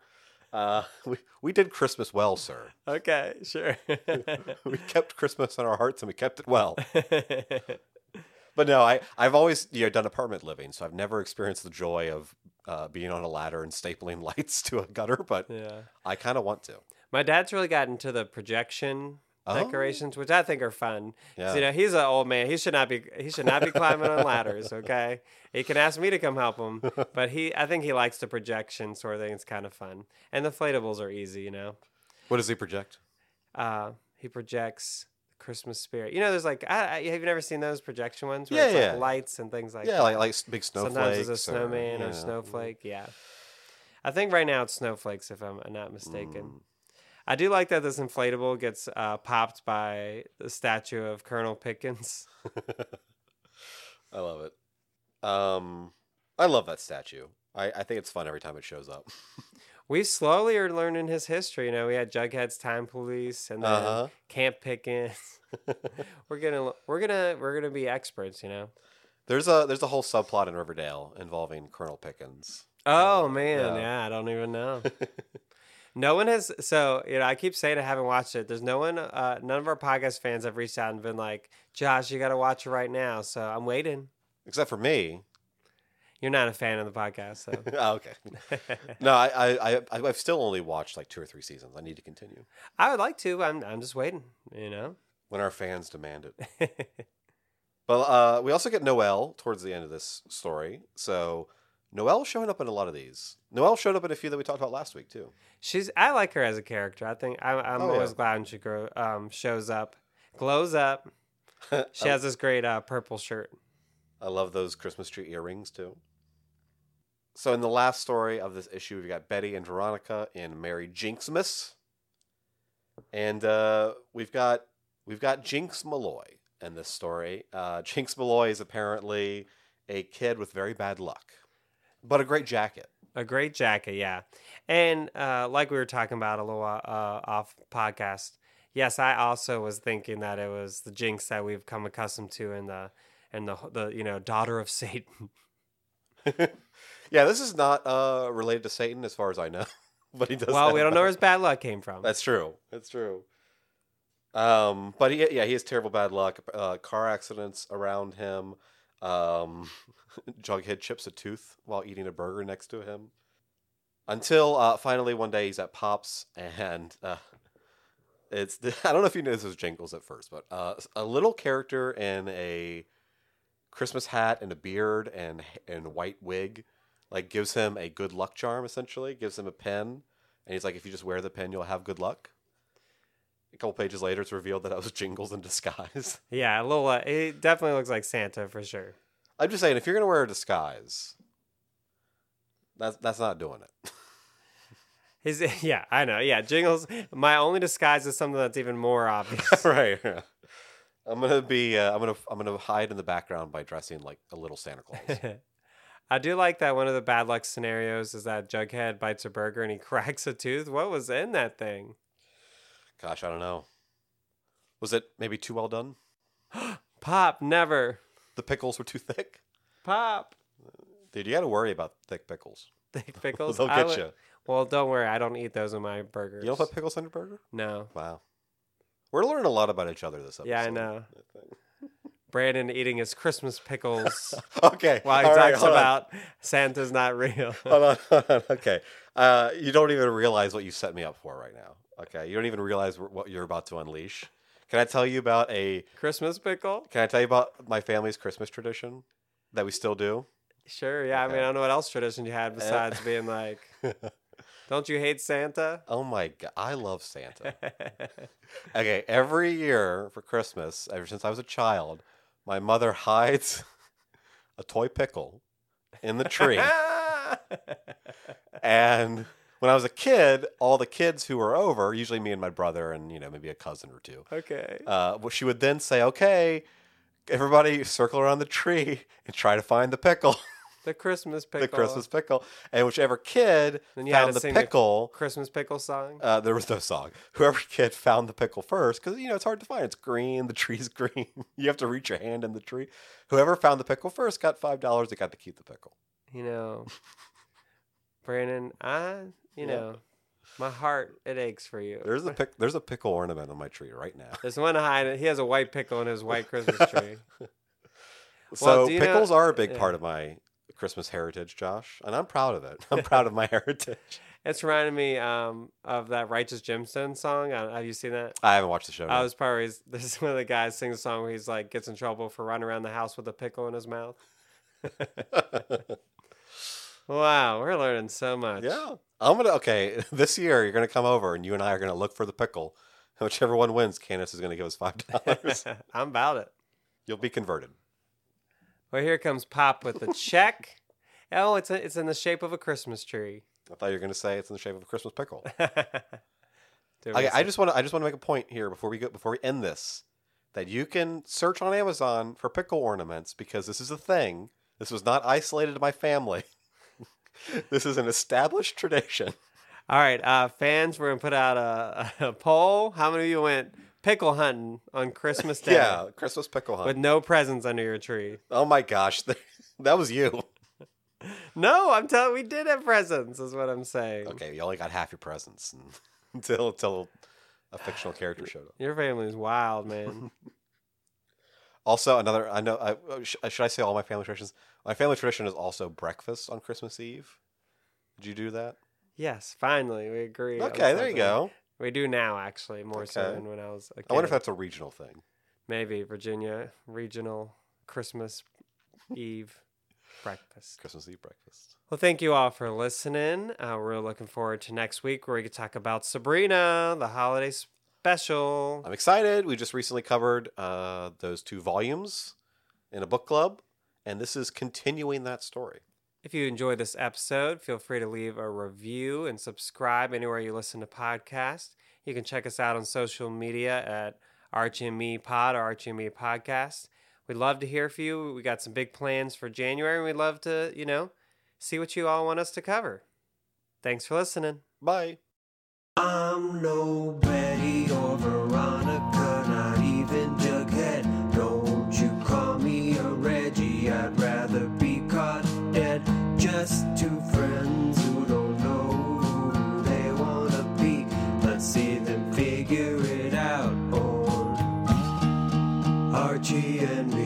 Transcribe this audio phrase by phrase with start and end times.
[0.54, 2.72] Uh, we we did Christmas well, sir.
[2.88, 3.78] okay, sure.
[4.66, 6.78] We kept Christmas in our hearts and we kept it well.
[8.56, 11.72] But no, I I've always you know done apartment living, so I've never experienced the
[11.72, 12.36] joy of
[12.68, 15.26] uh, being on a ladder and stapling lights to a gutter.
[15.28, 15.82] But yeah.
[16.06, 16.76] I kind of want to.
[17.12, 19.62] My dad's really got into the projection Oh.
[19.62, 21.14] decorations, which I think are fun.
[21.38, 21.54] Yeah.
[21.54, 22.48] You know, he's an old man.
[22.50, 23.04] He should not be.
[23.20, 24.72] He should not be climbing on ladders.
[24.74, 25.20] Okay,
[25.52, 26.82] he can ask me to come help him,
[27.14, 27.54] but he.
[27.56, 29.34] I think he likes the projection sort of thing.
[29.34, 31.42] It's kind of fun, and the inflatables are easy.
[31.42, 31.76] You know,
[32.30, 33.00] What does he project?
[33.56, 35.06] uh, he projects
[35.40, 36.14] Christmas spirit.
[36.14, 38.50] You know, there's like, I, I, have you never seen those projection ones?
[38.50, 38.94] Where Yeah, it's like yeah.
[38.94, 40.04] lights and things like yeah, that.
[40.04, 40.94] like like big snowflakes.
[40.96, 42.12] Sometimes it's a snowman or, yeah.
[42.14, 42.80] snowflake.
[42.84, 43.08] Yeah.
[44.06, 46.44] I think right now it's snowflakes, if I'm not mistaken.
[46.44, 46.60] Mm.
[47.26, 52.28] I do like that this inflatable gets uh, popped by the statue of Colonel Pickens.
[54.12, 54.54] I love it.
[55.28, 55.94] Um,
[56.38, 57.28] I love that statue.
[57.56, 59.08] I, I think it's fun every time it shows up.
[59.90, 61.66] We slowly are learning his history.
[61.66, 64.08] You know, we had Jughead's Time Police and then Uh-huh.
[64.30, 65.18] Camp Pickens.
[66.30, 68.42] we're gonna we're gonna we're gonna be experts.
[68.44, 68.70] You know.
[69.28, 72.64] There's a there's a whole subplot in Riverdale involving Colonel Pickens.
[72.86, 73.82] Oh man, yeah.
[73.82, 74.06] yeah.
[74.06, 74.82] I don't even know.
[75.96, 76.52] No one has.
[76.60, 78.48] So you know, I keep saying I haven't watched it.
[78.48, 78.98] There's no one.
[78.98, 82.30] Uh, none of our podcast fans have reached out and been like, "Josh, you got
[82.30, 84.10] to watch it right now." So I'm waiting.
[84.46, 85.24] Except for me.
[86.20, 87.52] You're not a fan of the podcast, so.
[87.78, 88.14] oh, okay.
[89.02, 91.74] No, I, I, I, I've still only watched like two or three seasons.
[91.78, 92.46] I need to continue
[92.80, 93.44] I would like to.
[93.44, 93.62] I'm.
[93.64, 94.24] I'm just waiting.
[94.56, 94.96] You know.
[95.28, 96.90] when our fans demand it.
[97.88, 100.82] But uh, we also get Noel towards the end of this story.
[100.96, 101.50] So
[101.94, 103.38] Noelle showing up in a lot of these.
[103.52, 105.32] Noelle showed up in a few that we talked about last week too.
[105.60, 105.90] She's.
[105.96, 107.06] I like her as a character.
[107.06, 107.38] I think.
[107.42, 107.60] I'm.
[107.60, 108.16] I'm Oh, always yeah.
[108.16, 108.90] glad when she grow.
[108.96, 109.96] Um, shows up,
[110.38, 111.12] glows up.
[111.94, 113.50] She has this great uh, purple shirt.
[114.22, 115.96] I love those Christmas tree earrings too.
[117.36, 120.88] So in the last story of this issue, we've got Betty and Veronica in Merry
[120.90, 121.74] Jinxmas,
[123.12, 124.62] and uh, we've got
[125.06, 126.26] we've got Jinx Malloy
[126.62, 127.44] in this story.
[127.54, 129.48] Uh, Jinx Malloy is apparently
[129.90, 131.32] a kid with very bad luck,
[132.04, 132.88] but a great jacket.
[133.16, 134.22] A great jacket, yeah.
[134.68, 136.82] And uh, like we were talking about a little uh,
[137.24, 138.32] off podcast,
[138.74, 142.54] yes, I also was thinking that it was the jinx that we've come accustomed to
[142.54, 142.92] in the
[143.32, 145.30] and the the you know daughter of Satan.
[147.12, 149.66] yeah, this is not uh, related to Satan as far as I know,
[150.14, 150.54] but he does.
[150.54, 152.02] well, we don't know where his bad luck came from.
[152.02, 152.54] That's true.
[152.72, 153.24] That's true.
[154.34, 156.40] Um, but he, yeah, he has terrible bad luck.
[156.54, 158.56] Uh, car accidents around him.
[159.04, 159.70] Um,
[160.42, 163.10] Jughead chips a tooth while eating a burger next to him.
[164.08, 167.18] Until uh, finally one day he's at Pops and uh,
[168.32, 171.06] it's I don't know if you knew this was Jingles at first, but uh, a
[171.06, 172.86] little character in a
[173.72, 176.64] Christmas hat and a beard and and white wig
[177.10, 180.04] like gives him a good luck charm essentially gives him a pen
[180.46, 182.30] and he's like if you just wear the pen you'll have good luck
[183.54, 186.88] a couple pages later it's revealed that that was jingles in disguise yeah, a little.
[186.88, 188.94] Uh, he definitely looks like Santa for sure.
[189.40, 191.16] i'm just saying if you're gonna wear a disguise
[192.78, 193.92] that's that's not doing it
[195.24, 196.20] His yeah, I know.
[196.20, 196.86] Yeah, Jingles.
[197.10, 199.64] My only disguise is something that's even more obvious.
[199.64, 200.22] right yeah.
[201.08, 204.20] i'm gonna be uh, i'm gonna i'm gonna hide in the background by dressing like
[204.32, 205.18] a little santa claus
[206.12, 209.32] I do like that one of the bad luck scenarios is that Jughead bites a
[209.32, 210.70] burger and he cracks a tooth.
[210.70, 211.96] What was in that thing?
[213.02, 213.66] Gosh i don't know
[214.80, 215.96] was it maybe too well done
[217.02, 218.00] Pop, never.
[218.36, 219.42] the pickles were too thick
[219.84, 220.36] Pop.
[221.12, 223.58] dude you gotta worry about thick pickles Thick pickles.
[223.58, 224.10] they'll get would- you
[224.48, 225.08] Well, don't worry.
[225.08, 226.44] I don't eat those in my burgers.
[226.44, 227.88] you don't put pickles on your burger no.
[227.96, 228.22] wow
[229.12, 230.50] We're learning a lot about each other this episode.
[230.50, 231.04] Yeah, I know.
[232.32, 235.02] Brandon eating his Christmas pickles okay.
[235.04, 235.70] while he all right, talks on.
[235.70, 236.10] about
[236.42, 237.54] Santa's not real.
[237.64, 238.42] Hold on, hold on.
[238.50, 238.80] Okay.
[239.16, 241.76] Uh, you don't even realize what you set me up for right now.
[242.02, 242.28] Okay.
[242.28, 244.26] You don't even realize what you're about to unleash.
[244.70, 245.84] Can I tell you about a?
[245.96, 246.88] Christmas pickle?
[246.90, 249.04] Can I tell you about my family's Christmas tradition
[249.54, 250.26] that we still do?
[250.66, 251.24] Sure, yeah.
[251.24, 252.56] I mean, I don't know what else tradition you had eh.
[252.56, 253.60] besides being like,
[254.70, 255.82] don't you hate Santa?
[255.88, 257.56] Oh my god, I love Santa.
[258.76, 262.04] Okay, every year for Christmas, ever since I was a child,
[262.46, 263.64] my mother hides
[264.60, 265.42] a toy pickle
[266.04, 266.60] in the tree.
[268.62, 269.26] and
[269.64, 272.50] when I was a kid, all the kids who were over, usually me and my
[272.50, 274.80] brother and you know maybe a cousin or two, okay.
[274.86, 276.64] uh, well, she would then say, "Okay,
[277.30, 280.36] everybody circle around the tree and try to find the pickle,
[280.84, 281.62] The Christmas pickle.
[281.62, 285.08] the Christmas pickle." And whichever kid Then you had found to the sing the- pickle,
[285.14, 286.20] Christmas pickle song.
[286.22, 287.12] uh, there was no song.
[287.34, 289.86] Whoever kid found the pickle first, because you know it's hard to find.
[289.86, 290.48] It's green.
[290.48, 291.28] The tree's green.
[291.56, 292.88] you have to reach your hand in the tree.
[293.30, 295.08] Whoever found the pickle first got five dollars.
[295.08, 295.96] They got to keep the pickle.
[296.34, 296.88] You know,
[298.24, 299.22] Brandon, I,
[299.56, 299.66] you Yeah.
[299.66, 299.96] know,
[300.58, 302.02] my heart, it aches for you.
[302.04, 302.58] There's a pick.
[302.58, 304.32] There's a pickle ornament on my tree right now.
[304.42, 305.18] There's one hiding.
[305.20, 307.18] He has a white pickle in his white Christmas tree.
[308.54, 309.78] So do you know- pickles are a big yeah.
[309.80, 310.38] part of my
[310.76, 312.86] Christmas heritage, Josh, and I'm proud of it.
[312.92, 313.98] I'm proud of my heritage.
[314.44, 317.54] it's reminding me um, of that Righteous Gemstone song.
[317.54, 318.38] Uh, Have you seen that?
[318.44, 319.06] I haven't watched the show.
[319.08, 319.24] I yet.
[319.24, 321.88] was of this is one of the guys sings a song where he's like gets
[321.88, 324.18] in trouble for running around the house with a pickle in his mouth.
[327.08, 328.64] Wow, we're learning so much.
[328.64, 329.50] yeah, I'm gonna.
[329.50, 332.26] Okay, this year you're gonna come over, and you and I are gonna look for
[332.26, 332.76] the pickle.
[333.20, 335.64] Whichever one wins, Candace is gonna give us five dollars.
[335.94, 336.48] I'm about it.
[337.08, 337.70] You'll be converted.
[338.92, 340.78] Well, here comes Pop with the check.
[341.32, 343.44] Oh, it's a, it's in the shape of a Christmas tree.
[343.72, 345.46] I thought you were gonna say it's in the shape of a Christmas pickle.
[347.06, 348.98] Okay, I just want to I just want to make a point here before we
[348.98, 350.04] go before we end this
[350.54, 354.50] that you can search on Amazon for pickle ornaments because this is a thing.
[354.80, 356.44] This was not isolated to my family.
[357.70, 359.34] this is an established tradition.
[359.90, 362.92] All right, uh, fans, we're gonna put out a, a poll.
[362.92, 365.74] How many of you went pickle hunting on Christmas Day?
[365.74, 366.88] Yeah, Christmas pickle hunt.
[366.88, 368.38] With no presents under your tree.
[368.50, 369.22] oh my gosh,
[369.80, 370.42] that was you.
[371.56, 372.34] No, I'm telling.
[372.34, 373.40] We did have presents.
[373.40, 374.28] Is what I'm saying.
[374.28, 375.74] Okay, you only got half your presents
[376.34, 377.08] until until
[377.72, 378.76] a fictional character showed up.
[378.78, 380.32] Your family's wild, man.
[381.86, 382.78] Also, another I know.
[382.78, 384.54] I, uh, should I say all my family traditions?
[384.86, 387.40] My family tradition is also breakfast on Christmas Eve.
[388.20, 388.78] Did you do that?
[389.16, 390.62] yes, finally, we agree.
[390.62, 391.52] Okay, there you go.
[391.80, 394.08] We do now, actually, more so than when I was a kid.
[394.10, 395.24] I wonder if that's a regional thing.
[395.68, 397.56] maybe Virginia regional
[397.88, 398.44] Christmas
[399.16, 399.60] Eve
[400.24, 400.80] breakfast.
[400.80, 401.76] Christmas Eve breakfast.
[401.90, 403.52] Well, thank you all for listening.
[403.60, 407.52] Uh, we're looking forward to next week where we can talk about Sabrina, the holiday
[408.04, 408.84] special.
[408.86, 409.46] I'm excited.
[409.46, 412.36] We just recently covered uh, those two volumes
[412.92, 413.62] in a book club,
[414.06, 415.80] and this is continuing that story.
[416.22, 420.54] If you enjoyed this episode, feel free to leave a review and subscribe anywhere you
[420.54, 421.76] listen to podcasts.
[422.06, 424.20] You can check us out on social media at
[424.54, 426.90] and Pod or Archie Podcast.
[427.30, 428.34] We'd love to hear from you.
[428.34, 431.12] We got some big plans for January, and we'd love to, you know,
[431.58, 433.04] see what you all want us to cover.
[433.82, 434.60] Thanks for listening.
[434.82, 435.20] Bye.
[435.96, 441.04] I'm no Betty or Veronica, not even Jughead.
[441.36, 446.02] Don't you call me a Reggie, I'd rather be caught dead.
[446.36, 451.06] Just two friends who don't know who they wanna be.
[451.46, 454.56] Let's see them figure it out on
[456.16, 457.23] Archie and me.